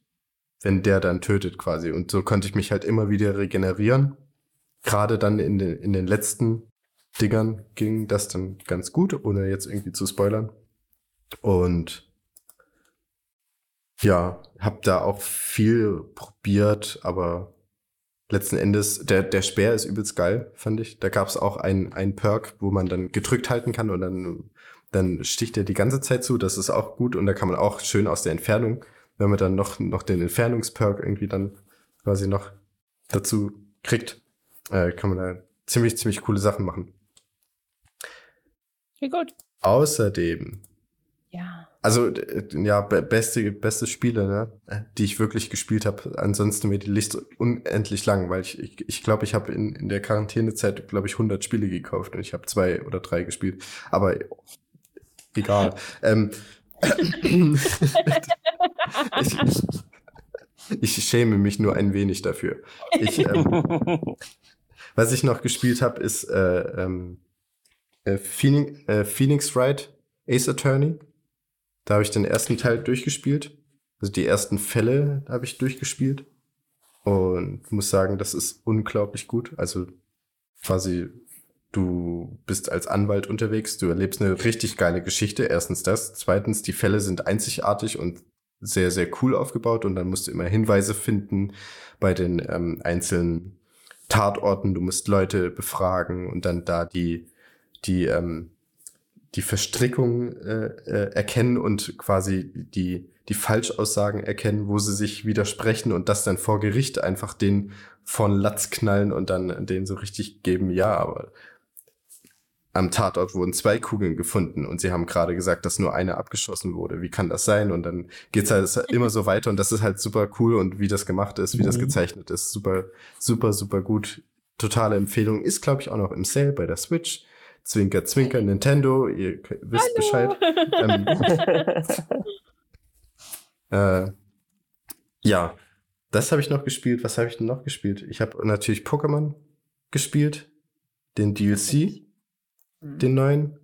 wenn 0.62 0.82
der 0.82 1.00
dann 1.00 1.20
tötet 1.20 1.58
quasi. 1.58 1.90
Und 1.90 2.10
so 2.10 2.22
konnte 2.22 2.46
ich 2.46 2.54
mich 2.54 2.70
halt 2.70 2.84
immer 2.84 3.08
wieder 3.08 3.36
regenerieren. 3.36 4.16
Gerade 4.82 5.18
dann 5.18 5.38
in 5.38 5.58
den, 5.58 5.76
in 5.78 5.92
den 5.92 6.06
letzten 6.06 6.68
Dingern 7.20 7.64
ging 7.74 8.08
das 8.08 8.28
dann 8.28 8.58
ganz 8.66 8.92
gut, 8.92 9.24
ohne 9.24 9.48
jetzt 9.48 9.66
irgendwie 9.66 9.92
zu 9.92 10.06
spoilern. 10.06 10.50
Und 11.40 12.10
ja, 14.00 14.42
habe 14.58 14.80
da 14.82 15.00
auch 15.00 15.20
viel 15.20 16.02
probiert, 16.14 16.98
aber 17.02 17.54
letzten 18.30 18.56
Endes, 18.56 19.04
der, 19.04 19.22
der 19.22 19.42
Speer 19.42 19.74
ist 19.74 19.84
übelst 19.84 20.16
geil, 20.16 20.50
fand 20.54 20.80
ich. 20.80 20.98
Da 20.98 21.08
gab 21.08 21.28
es 21.28 21.36
auch 21.36 21.56
ein, 21.58 21.92
ein 21.92 22.16
Perk, 22.16 22.54
wo 22.58 22.70
man 22.70 22.86
dann 22.86 23.12
gedrückt 23.12 23.50
halten 23.50 23.72
kann 23.72 23.90
und 23.90 24.00
dann, 24.00 24.50
dann 24.90 25.22
sticht 25.22 25.56
er 25.56 25.64
die 25.64 25.74
ganze 25.74 26.00
Zeit 26.00 26.24
zu. 26.24 26.38
Das 26.38 26.58
ist 26.58 26.70
auch 26.70 26.96
gut 26.96 27.14
und 27.14 27.26
da 27.26 27.34
kann 27.34 27.48
man 27.48 27.58
auch 27.58 27.80
schön 27.80 28.06
aus 28.06 28.22
der 28.22 28.32
Entfernung, 28.32 28.84
wenn 29.18 29.28
man 29.28 29.38
dann 29.38 29.54
noch, 29.54 29.78
noch 29.78 30.02
den 30.02 30.22
Entfernungsperk 30.22 31.00
irgendwie 31.00 31.28
dann 31.28 31.52
quasi 32.02 32.26
noch 32.26 32.50
dazu 33.08 33.52
kriegt, 33.82 34.21
äh, 34.70 34.92
kann 34.92 35.10
man 35.10 35.18
da 35.18 35.42
ziemlich, 35.66 35.96
ziemlich 35.96 36.20
coole 36.20 36.38
Sachen 36.38 36.64
machen. 36.64 36.92
Okay, 38.96 39.08
gut. 39.08 39.34
Außerdem. 39.60 40.62
Ja. 41.30 41.68
Also, 41.80 42.12
ja, 42.52 42.80
beste, 42.82 43.50
beste 43.50 43.86
Spiele, 43.88 44.28
ne, 44.28 44.86
die 44.96 45.04
ich 45.04 45.18
wirklich 45.18 45.50
gespielt 45.50 45.84
habe. 45.84 46.16
Ansonsten 46.16 46.70
wird 46.70 46.84
die 46.84 46.90
Liste 46.90 47.26
unendlich 47.38 48.06
lang, 48.06 48.30
weil 48.30 48.42
ich 48.42 48.58
ich, 48.60 48.88
ich, 48.88 49.02
glaube, 49.02 49.24
ich 49.24 49.34
habe 49.34 49.50
in, 49.50 49.74
in 49.74 49.88
der 49.88 50.00
Quarantänezeit, 50.00 50.86
glaube 50.88 51.08
ich, 51.08 51.14
100 51.14 51.42
Spiele 51.42 51.68
gekauft 51.68 52.14
und 52.14 52.20
ich 52.20 52.34
habe 52.34 52.46
zwei 52.46 52.82
oder 52.82 53.00
drei 53.00 53.24
gespielt. 53.24 53.64
Aber 53.90 54.14
egal. 55.34 55.74
ähm, 56.02 56.30
ich, 59.20 59.38
ich 60.80 60.94
schäme 61.04 61.38
mich 61.38 61.58
nur 61.58 61.76
ein 61.76 61.92
wenig 61.92 62.22
dafür. 62.22 62.62
Ich, 63.00 63.18
ähm, 63.18 63.44
was 64.94 65.12
ich 65.12 65.22
noch 65.22 65.42
gespielt 65.42 65.82
habe, 65.82 66.00
ist 66.00 66.24
äh, 66.24 66.82
ähm, 66.82 67.18
äh, 68.04 68.18
Phoenix, 68.18 68.88
äh, 68.88 69.04
Phoenix 69.04 69.54
Wright 69.54 69.92
Ace 70.28 70.48
Attorney. 70.48 70.98
Da 71.84 71.94
habe 71.94 72.04
ich 72.04 72.10
den 72.10 72.24
ersten 72.24 72.56
Teil 72.56 72.78
durchgespielt. 72.78 73.56
Also 74.00 74.12
die 74.12 74.26
ersten 74.26 74.58
Fälle 74.58 75.24
habe 75.28 75.44
ich 75.44 75.58
durchgespielt. 75.58 76.24
Und 77.04 77.70
muss 77.72 77.90
sagen, 77.90 78.18
das 78.18 78.34
ist 78.34 78.60
unglaublich 78.64 79.26
gut. 79.26 79.52
Also 79.56 79.86
quasi, 80.64 81.08
du 81.72 82.38
bist 82.46 82.70
als 82.70 82.86
Anwalt 82.86 83.26
unterwegs, 83.26 83.78
du 83.78 83.88
erlebst 83.88 84.22
eine 84.22 84.44
richtig 84.44 84.76
geile 84.76 85.02
Geschichte. 85.02 85.44
Erstens 85.44 85.82
das. 85.82 86.14
Zweitens, 86.14 86.62
die 86.62 86.72
Fälle 86.72 87.00
sind 87.00 87.26
einzigartig 87.26 87.98
und 87.98 88.22
sehr, 88.62 88.90
sehr 88.90 89.08
cool 89.20 89.34
aufgebaut. 89.34 89.84
Und 89.84 89.96
dann 89.96 90.08
musst 90.08 90.26
du 90.26 90.30
immer 90.30 90.44
Hinweise 90.44 90.94
finden 90.94 91.52
bei 92.00 92.14
den 92.14 92.40
ähm, 92.48 92.80
einzelnen 92.82 93.58
Tatorten. 94.08 94.74
Du 94.74 94.80
musst 94.80 95.08
Leute 95.08 95.50
befragen 95.50 96.30
und 96.30 96.44
dann 96.44 96.64
da 96.64 96.84
die, 96.86 97.26
die 97.84 98.06
ähm, 98.06 98.50
die 99.34 99.42
Verstrickung 99.42 100.36
äh, 100.36 100.66
äh, 100.86 101.14
erkennen 101.14 101.56
und 101.56 101.96
quasi 101.96 102.50
die, 102.54 103.08
die 103.28 103.34
Falschaussagen 103.34 104.22
erkennen, 104.22 104.68
wo 104.68 104.78
sie 104.78 104.94
sich 104.94 105.24
widersprechen 105.24 105.92
und 105.92 106.08
das 106.08 106.24
dann 106.24 106.38
vor 106.38 106.60
Gericht 106.60 107.02
einfach 107.02 107.34
den 107.34 107.72
von 108.04 108.32
Latz 108.32 108.70
knallen 108.70 109.12
und 109.12 109.30
dann 109.30 109.64
den 109.64 109.86
so 109.86 109.94
richtig 109.94 110.42
geben, 110.42 110.70
ja, 110.70 110.96
aber 110.96 111.32
am 112.74 112.90
Tatort 112.90 113.34
wurden 113.34 113.52
zwei 113.52 113.78
Kugeln 113.78 114.16
gefunden 114.16 114.66
und 114.66 114.80
sie 114.80 114.92
haben 114.92 115.04
gerade 115.04 115.34
gesagt, 115.34 115.66
dass 115.66 115.78
nur 115.78 115.94
eine 115.94 116.16
abgeschossen 116.16 116.74
wurde. 116.74 117.02
Wie 117.02 117.10
kann 117.10 117.28
das 117.28 117.44
sein? 117.44 117.70
Und 117.70 117.82
dann 117.82 118.08
geht's 118.32 118.50
halt 118.50 118.74
immer 118.90 119.10
so 119.10 119.26
weiter 119.26 119.50
und 119.50 119.58
das 119.58 119.72
ist 119.72 119.82
halt 119.82 120.00
super 120.00 120.28
cool 120.38 120.54
und 120.54 120.78
wie 120.78 120.88
das 120.88 121.04
gemacht 121.04 121.38
ist, 121.38 121.58
wie 121.58 121.62
mhm. 121.62 121.66
das 121.66 121.78
gezeichnet 121.78 122.30
ist, 122.30 122.50
super, 122.50 122.84
super, 123.18 123.52
super 123.52 123.82
gut. 123.82 124.22
Totale 124.56 124.96
Empfehlung. 124.96 125.42
Ist, 125.42 125.60
glaube 125.60 125.82
ich, 125.82 125.90
auch 125.90 125.96
noch 125.96 126.12
im 126.12 126.24
Sale 126.24 126.52
bei 126.52 126.66
der 126.66 126.76
Switch. 126.76 127.24
Zwinker, 127.64 128.04
Zwinker, 128.04 128.40
Nintendo, 128.40 129.08
ihr 129.08 129.38
wisst 129.62 129.90
Hallo. 129.96 129.96
Bescheid. 129.96 130.36
Ähm, 130.78 131.06
äh, 133.70 134.12
ja, 135.22 135.54
das 136.10 136.32
habe 136.32 136.40
ich 136.40 136.50
noch 136.50 136.64
gespielt. 136.64 137.04
Was 137.04 137.18
habe 137.18 137.28
ich 137.28 137.36
denn 137.36 137.46
noch 137.46 137.64
gespielt? 137.64 138.04
Ich 138.08 138.20
habe 138.20 138.46
natürlich 138.46 138.82
Pokémon 138.82 139.34
gespielt, 139.90 140.50
den 141.18 141.34
DLC, 141.34 142.02
mhm. 142.82 142.98
den 142.98 143.14
neuen. 143.14 143.58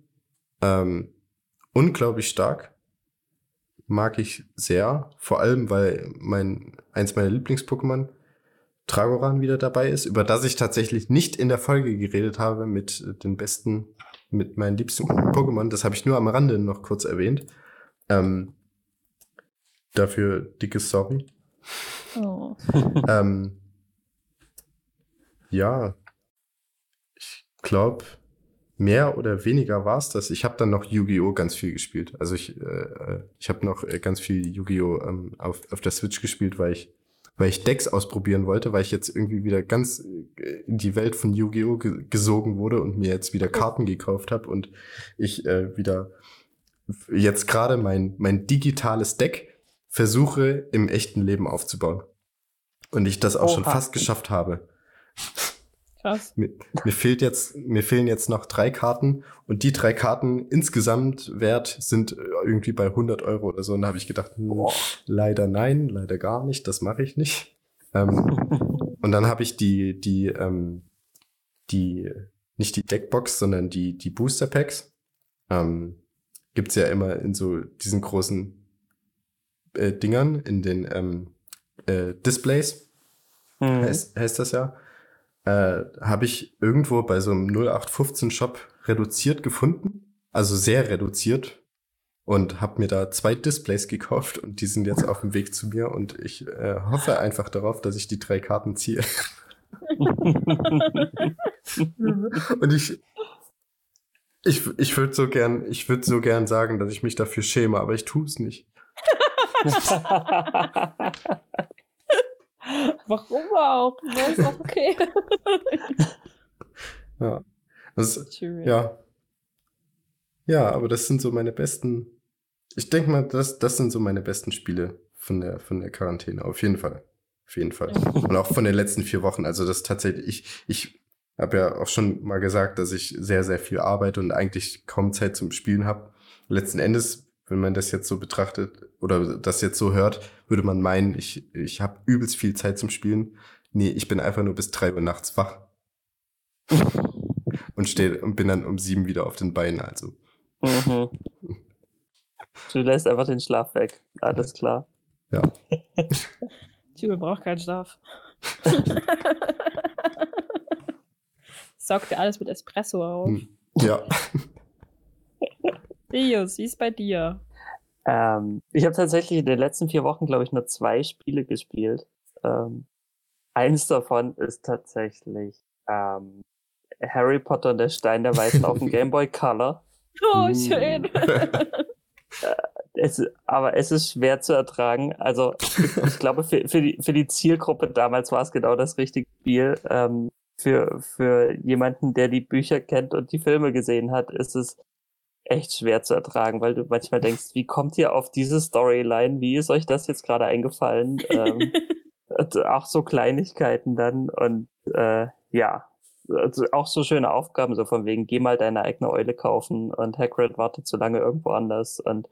Ähm, 0.61 1.13
unglaublich 1.73 2.29
stark. 2.29 2.73
Mag 3.87 4.19
ich 4.19 4.43
sehr. 4.55 5.09
Vor 5.17 5.39
allem, 5.39 5.69
weil 5.69 6.11
mein, 6.17 6.77
eins 6.91 7.15
meiner 7.15 7.29
Lieblings-Pokémon 7.29 8.09
Tragoran 8.89 9.39
wieder 9.39 9.59
dabei 9.59 9.89
ist, 9.89 10.05
über 10.05 10.23
das 10.23 10.43
ich 10.43 10.55
tatsächlich 10.55 11.09
nicht 11.09 11.35
in 11.35 11.47
der 11.47 11.59
Folge 11.59 11.95
geredet 11.95 12.39
habe 12.39 12.65
mit 12.65 13.23
den 13.23 13.37
besten, 13.37 13.87
mit 14.31 14.57
meinen 14.57 14.77
liebsten 14.77 15.03
Pokémon. 15.31 15.69
Das 15.69 15.83
habe 15.83 15.93
ich 15.93 16.07
nur 16.07 16.17
am 16.17 16.27
Rande 16.27 16.57
noch 16.57 16.81
kurz 16.81 17.05
erwähnt. 17.05 17.45
Ähm, 18.09 18.55
dafür 19.93 20.41
dickes 20.41 20.89
Sorry. 20.89 21.27
Oh. 22.15 22.55
ähm, 23.07 23.59
ja, 25.51 25.95
ich 27.15 27.45
glaube, 27.61 28.05
mehr 28.79 29.17
oder 29.17 29.45
weniger 29.45 29.85
war 29.85 29.97
es 29.97 30.09
das. 30.09 30.31
Ich 30.31 30.45
habe 30.45 30.55
dann 30.57 30.69
noch 30.69 30.85
Yu-Gi-Oh! 30.85 31.33
ganz 31.33 31.53
viel 31.53 31.73
gespielt. 31.73 32.13
Also 32.19 32.35
ich, 32.35 32.59
äh, 32.59 33.19
ich 33.37 33.49
habe 33.49 33.65
noch 33.65 33.83
äh, 33.83 33.99
ganz 33.99 34.19
viel 34.19 34.47
Yu-Gi-Oh! 34.47 35.01
Ähm, 35.01 35.35
auf, 35.37 35.61
auf 35.71 35.81
der 35.81 35.91
Switch 35.91 36.21
gespielt, 36.21 36.57
weil 36.57 36.73
ich 36.73 36.93
weil 37.37 37.49
ich 37.49 37.63
Decks 37.63 37.87
ausprobieren 37.87 38.45
wollte, 38.45 38.73
weil 38.73 38.81
ich 38.81 38.91
jetzt 38.91 39.07
irgendwie 39.07 39.45
wieder 39.45 39.63
ganz 39.63 40.05
äh, 40.37 40.63
in 40.67 40.77
die 40.77 40.95
Welt 40.95 41.15
von 41.15 41.33
Yu-Gi-Oh! 41.33 41.77
gesogen 41.77 42.57
wurde 42.57 42.81
und 42.81 42.97
mir 42.97 43.09
jetzt 43.09 43.33
wieder 43.33 43.47
Karten 43.47 43.85
gekauft 43.85 44.31
habe 44.31 44.49
und 44.49 44.69
ich 45.17 45.45
äh, 45.45 45.75
wieder 45.77 46.11
jetzt 47.11 47.47
gerade 47.47 47.77
mein, 47.77 48.15
mein 48.17 48.47
digitales 48.47 49.17
Deck 49.17 49.57
versuche 49.87 50.67
im 50.71 50.89
echten 50.89 51.21
Leben 51.21 51.47
aufzubauen. 51.47 52.03
Und 52.91 53.05
ich 53.05 53.19
das 53.19 53.35
auch 53.35 53.49
Oha. 53.49 53.55
schon 53.55 53.63
fast 53.63 53.93
geschafft 53.93 54.29
habe. 54.29 54.67
Krass. 56.01 56.33
Mir, 56.37 56.49
mir, 56.85 56.93
fehlt 56.93 57.21
jetzt, 57.21 57.57
mir 57.57 57.83
fehlen 57.83 58.07
jetzt 58.07 58.29
noch 58.29 58.45
drei 58.45 58.71
Karten 58.71 59.23
und 59.47 59.63
die 59.63 59.73
drei 59.73 59.91
Karten 59.93 60.47
insgesamt 60.47 61.31
wert 61.35 61.77
sind 61.79 62.13
äh, 62.13 62.21
irgendwie 62.45 62.71
bei 62.71 62.85
100 62.85 63.21
Euro 63.21 63.47
oder 63.47 63.63
so. 63.63 63.73
Und 63.73 63.81
da 63.81 63.89
habe 63.89 63.97
ich 63.97 64.07
gedacht, 64.07 64.37
hm, 64.37 64.67
leider 65.05 65.47
nein, 65.47 65.89
leider 65.89 66.17
gar 66.17 66.45
nicht, 66.45 66.67
das 66.67 66.81
mache 66.81 67.03
ich 67.03 67.17
nicht. 67.17 67.57
Ähm, 67.93 68.09
und 69.01 69.11
dann 69.11 69.25
habe 69.25 69.43
ich 69.43 69.57
die, 69.57 69.99
die, 69.99 70.27
ähm, 70.27 70.83
die, 71.69 72.09
nicht 72.55 72.77
die 72.77 72.83
Deckbox, 72.83 73.37
sondern 73.37 73.69
die, 73.69 73.97
die 73.97 74.09
Booster 74.09 74.47
Packs. 74.47 74.93
Ähm, 75.49 75.95
gibt's 76.53 76.75
ja 76.75 76.87
immer 76.87 77.17
in 77.17 77.33
so 77.33 77.59
diesen 77.59 77.99
großen 77.99 78.65
äh, 79.73 79.91
Dingern, 79.91 80.39
in 80.39 80.61
den 80.61 80.87
ähm, 80.91 81.35
äh, 81.87 82.13
Displays, 82.25 82.89
mhm. 83.59 83.81
heißt, 83.81 84.17
heißt 84.17 84.39
das 84.39 84.51
ja 84.53 84.77
äh, 85.45 85.83
habe 86.01 86.25
ich 86.25 86.57
irgendwo 86.61 87.03
bei 87.03 87.19
so 87.19 87.31
einem 87.31 87.47
0815 87.47 88.31
Shop 88.31 88.59
reduziert 88.85 89.43
gefunden, 89.43 90.15
also 90.31 90.55
sehr 90.55 90.89
reduziert 90.89 91.61
und 92.25 92.61
habe 92.61 92.81
mir 92.81 92.87
da 92.87 93.11
zwei 93.11 93.35
Displays 93.35 93.87
gekauft 93.87 94.37
und 94.37 94.61
die 94.61 94.67
sind 94.67 94.85
jetzt 94.85 95.07
auf 95.07 95.21
dem 95.21 95.33
Weg 95.33 95.53
zu 95.53 95.67
mir 95.67 95.91
und 95.91 96.19
ich 96.19 96.47
äh, 96.47 96.79
hoffe 96.89 97.19
einfach 97.19 97.49
darauf, 97.49 97.81
dass 97.81 97.95
ich 97.95 98.07
die 98.07 98.19
drei 98.19 98.39
Karten 98.39 98.75
ziehe. 98.75 99.01
und 102.59 102.73
ich 102.73 102.99
ich, 104.45 104.65
ich 104.77 104.97
würde 104.97 105.13
so 105.13 105.27
gern, 105.27 105.69
ich 105.69 105.89
würde 105.89 106.03
so 106.03 106.21
gern 106.21 106.47
sagen, 106.47 106.79
dass 106.79 106.91
ich 106.91 107.03
mich 107.03 107.15
dafür 107.15 107.43
schäme, 107.43 107.79
aber 107.79 107.93
ich 107.93 108.05
tue 108.05 108.25
es 108.25 108.39
nicht. 108.39 108.67
Warum 113.07 113.43
auch? 113.55 113.97
Das 114.15 114.37
ist 114.37 114.45
auch 114.45 114.59
okay. 114.59 114.95
ja. 117.19 117.43
Das, 117.95 118.39
ja. 118.39 118.97
Ja, 120.45 120.71
aber 120.71 120.87
das 120.87 121.07
sind 121.07 121.21
so 121.21 121.31
meine 121.31 121.51
besten. 121.51 122.07
Ich 122.75 122.89
denke 122.89 123.09
mal, 123.09 123.27
das, 123.27 123.59
das 123.59 123.77
sind 123.77 123.91
so 123.91 123.99
meine 123.99 124.21
besten 124.21 124.51
Spiele 124.51 124.99
von 125.15 125.41
der, 125.41 125.59
von 125.59 125.79
der 125.79 125.91
Quarantäne. 125.91 126.45
Auf 126.45 126.61
jeden 126.61 126.77
Fall. 126.77 127.03
Auf 127.45 127.57
jeden 127.57 127.71
Fall. 127.71 127.89
Und 128.13 128.35
auch 128.35 128.47
von 128.47 128.63
den 128.63 128.75
letzten 128.75 129.03
vier 129.03 129.21
Wochen. 129.21 129.45
Also 129.45 129.65
das 129.65 129.83
tatsächlich, 129.83 130.27
ich, 130.27 130.63
ich 130.67 131.01
habe 131.37 131.57
ja 131.57 131.75
auch 131.75 131.87
schon 131.87 132.23
mal 132.23 132.39
gesagt, 132.39 132.79
dass 132.79 132.91
ich 132.91 133.15
sehr, 133.17 133.43
sehr 133.43 133.59
viel 133.59 133.79
arbeite 133.79 134.19
und 134.19 134.31
eigentlich 134.31 134.85
kaum 134.85 135.13
Zeit 135.13 135.37
zum 135.37 135.51
Spielen 135.51 135.85
habe. 135.85 136.13
Letzten 136.47 136.79
Endes 136.79 137.28
wenn 137.49 137.59
man 137.59 137.73
das 137.73 137.91
jetzt 137.91 138.07
so 138.07 138.19
betrachtet 138.19 138.89
oder 138.99 139.37
das 139.37 139.61
jetzt 139.61 139.77
so 139.77 139.93
hört, 139.93 140.21
würde 140.47 140.63
man 140.63 140.81
meinen, 140.81 141.17
ich, 141.17 141.53
ich 141.55 141.81
habe 141.81 141.99
übelst 142.05 142.35
viel 142.37 142.55
Zeit 142.55 142.77
zum 142.77 142.89
Spielen. 142.89 143.37
Nee, 143.71 143.89
ich 143.89 144.07
bin 144.07 144.19
einfach 144.19 144.43
nur 144.43 144.55
bis 144.55 144.71
drei 144.71 144.93
Uhr 144.93 145.01
nachts 145.01 145.37
wach. 145.37 145.59
und 147.75 147.89
stehe 147.89 148.21
und 148.21 148.35
bin 148.35 148.47
dann 148.47 148.65
um 148.65 148.77
sieben 148.77 149.05
wieder 149.05 149.25
auf 149.25 149.35
den 149.35 149.53
Beinen, 149.53 149.81
also. 149.81 150.13
Mhm. 150.61 151.09
Du 152.73 152.79
lässt 152.79 153.07
einfach 153.07 153.25
den 153.25 153.39
Schlaf 153.39 153.73
weg. 153.75 154.01
Alles 154.21 154.53
klar. 154.53 154.87
Ja. 155.31 155.41
Tübel 156.95 157.17
braucht 157.17 157.43
keinen 157.43 157.59
Schlaf. 157.59 157.97
Saugt 161.77 162.11
dir 162.11 162.19
alles 162.19 162.39
mit 162.39 162.49
Espresso 162.49 163.03
auf. 163.03 163.29
Hm. 163.29 163.47
Ja. 163.77 164.03
Deus, 166.11 166.57
wie 166.57 166.63
ist 166.63 166.79
bei 166.79 166.89
dir? 166.89 167.39
Ähm, 168.05 168.61
ich 168.71 168.85
habe 168.85 168.95
tatsächlich 168.95 169.39
in 169.39 169.45
den 169.45 169.59
letzten 169.59 169.89
vier 169.89 170.03
Wochen, 170.03 170.25
glaube 170.25 170.43
ich, 170.43 170.51
nur 170.51 170.65
zwei 170.65 171.03
Spiele 171.03 171.45
gespielt. 171.45 172.07
Ähm, 172.43 172.85
eins 173.53 173.87
davon 173.87 174.35
ist 174.35 174.65
tatsächlich 174.65 175.55
ähm, 175.87 176.41
Harry 177.01 177.39
Potter 177.39 177.71
und 177.71 177.77
der 177.77 177.89
Stein 177.89 178.23
der 178.23 178.35
Weißen 178.35 178.65
auf 178.65 178.79
dem 178.79 178.87
Game 178.91 179.11
Boy 179.11 179.27
Color. 179.27 179.83
Oh, 180.33 180.47
uh. 180.49 180.53
schön. 180.53 181.09
Äh, 182.43 182.55
es, 182.93 183.21
aber 183.45 183.75
es 183.75 183.91
ist 183.91 184.11
schwer 184.11 184.39
zu 184.39 184.53
ertragen. 184.53 185.13
Also 185.13 185.55
ich, 185.59 185.97
ich 185.97 186.19
glaube, 186.19 186.43
für, 186.43 186.67
für, 186.67 186.79
die, 186.79 186.99
für 187.01 187.11
die 187.11 187.25
Zielgruppe 187.25 187.87
damals 187.87 188.31
war 188.31 188.43
es 188.43 188.51
genau 188.51 188.75
das 188.75 188.99
richtige 188.99 189.27
Spiel. 189.41 189.79
Ähm, 189.89 190.29
für, 190.59 191.01
für 191.01 191.57
jemanden, 191.63 192.13
der 192.13 192.27
die 192.27 192.41
Bücher 192.41 192.81
kennt 192.81 193.15
und 193.15 193.31
die 193.31 193.39
Filme 193.39 193.73
gesehen 193.73 194.11
hat, 194.11 194.31
ist 194.31 194.55
es 194.55 194.77
echt 195.49 195.73
schwer 195.73 196.03
zu 196.03 196.13
ertragen, 196.13 196.61
weil 196.61 196.75
du 196.75 196.85
manchmal 196.87 197.21
denkst, 197.21 197.53
wie 197.53 197.65
kommt 197.65 197.97
ihr 197.97 198.13
auf 198.13 198.31
diese 198.31 198.61
Storyline? 198.61 199.41
Wie 199.41 199.55
ist 199.55 199.69
euch 199.69 199.85
das 199.85 200.07
jetzt 200.07 200.23
gerade 200.23 200.45
eingefallen? 200.45 201.21
ähm, 201.29 201.71
auch 202.65 202.85
so 202.85 203.03
Kleinigkeiten 203.03 203.95
dann 203.95 204.29
und 204.29 204.67
äh, 204.93 205.27
ja, 205.51 205.85
also 206.29 206.65
auch 206.71 206.87
so 206.87 207.03
schöne 207.03 207.31
Aufgaben, 207.31 207.75
so 207.75 207.85
von 207.85 208.05
wegen, 208.05 208.27
geh 208.27 208.39
mal 208.39 208.57
deine 208.57 208.83
eigene 208.83 209.09
Eule 209.09 209.33
kaufen 209.33 209.93
und 209.93 210.17
Hagrid 210.17 210.57
wartet 210.57 210.87
zu 210.87 210.97
lange 210.97 211.19
irgendwo 211.19 211.51
anders 211.51 211.99
und 211.99 212.27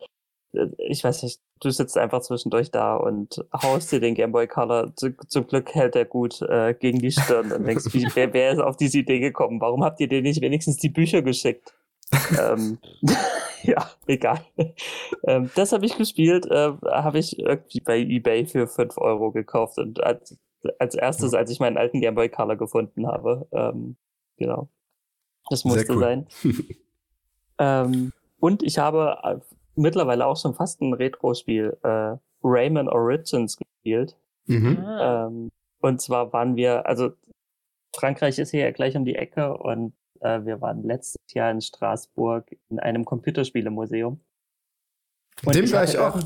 äh, 0.53 0.67
ich 0.77 1.03
weiß 1.03 1.23
nicht, 1.23 1.41
du 1.59 1.69
sitzt 1.69 1.97
einfach 1.97 2.21
zwischendurch 2.21 2.71
da 2.71 2.95
und 2.95 3.43
haust 3.53 3.91
dir 3.91 3.99
den 3.99 4.15
Game 4.15 4.31
Boy 4.31 4.47
Color. 4.47 4.95
Zu, 4.95 5.15
zum 5.27 5.47
Glück 5.47 5.73
hält 5.73 5.95
er 5.95 6.05
gut 6.05 6.41
äh, 6.43 6.73
gegen 6.73 6.99
die 6.99 7.11
Stirn 7.11 7.51
und 7.51 7.65
denkst, 7.65 7.93
wie, 7.93 8.07
wer, 8.13 8.33
wer 8.33 8.51
ist 8.51 8.59
auf 8.59 8.77
diese 8.77 8.99
Idee 8.99 9.19
gekommen? 9.19 9.59
Warum 9.61 9.83
habt 9.83 9.99
ihr 9.99 10.07
dir 10.07 10.21
nicht 10.21 10.41
wenigstens 10.41 10.77
die 10.77 10.89
Bücher 10.89 11.21
geschickt? 11.21 11.73
Ähm, 12.39 12.77
ja, 13.63 13.89
egal. 14.07 14.41
Ähm, 15.25 15.49
das 15.55 15.71
habe 15.71 15.85
ich 15.85 15.97
gespielt, 15.97 16.45
äh, 16.45 16.73
habe 16.85 17.19
ich 17.19 17.39
irgendwie 17.39 17.79
bei 17.81 17.99
eBay 17.99 18.45
für 18.45 18.67
5 18.67 18.97
Euro 18.97 19.31
gekauft 19.31 19.77
und 19.77 20.03
als, 20.03 20.37
als 20.79 20.95
erstes, 20.95 21.33
als 21.33 21.51
ich 21.51 21.59
meinen 21.59 21.77
alten 21.77 22.01
Game 22.01 22.15
Boy 22.15 22.29
Color 22.29 22.55
gefunden 22.55 23.07
habe. 23.07 23.47
Ähm, 23.51 23.97
genau. 24.37 24.69
Das 25.49 25.65
musste 25.65 25.93
cool. 25.93 25.99
sein. 25.99 26.27
ähm, 27.59 28.11
und 28.39 28.63
ich 28.63 28.77
habe 28.77 29.17
äh, 29.23 29.37
mittlerweile 29.75 30.25
auch 30.25 30.37
schon 30.37 30.53
fast 30.53 30.81
ein 30.81 30.93
Retro-Spiel, 30.93 31.77
äh, 31.83 32.15
Rayman 32.43 32.89
Origins 32.89 33.57
gespielt. 33.57 34.17
Mhm. 34.45 34.77
Ah. 34.79 35.27
Ähm, 35.27 35.51
und 35.79 36.01
zwar 36.01 36.33
waren 36.33 36.55
wir, 36.55 36.85
also 36.85 37.11
Frankreich 37.95 38.39
ist 38.39 38.51
hier 38.51 38.61
ja 38.61 38.71
gleich 38.71 38.95
um 38.95 39.05
die 39.05 39.15
Ecke 39.15 39.57
und 39.57 39.93
wir 40.21 40.61
waren 40.61 40.83
letztes 40.83 41.21
Jahr 41.33 41.51
in 41.51 41.61
Straßburg 41.61 42.55
in 42.69 42.79
einem 42.79 43.05
Computerspielemuseum. 43.05 44.19
Und 45.45 45.55
Dem 45.55 45.71
war 45.71 45.83
ich 45.83 45.97
auch. 45.97 46.19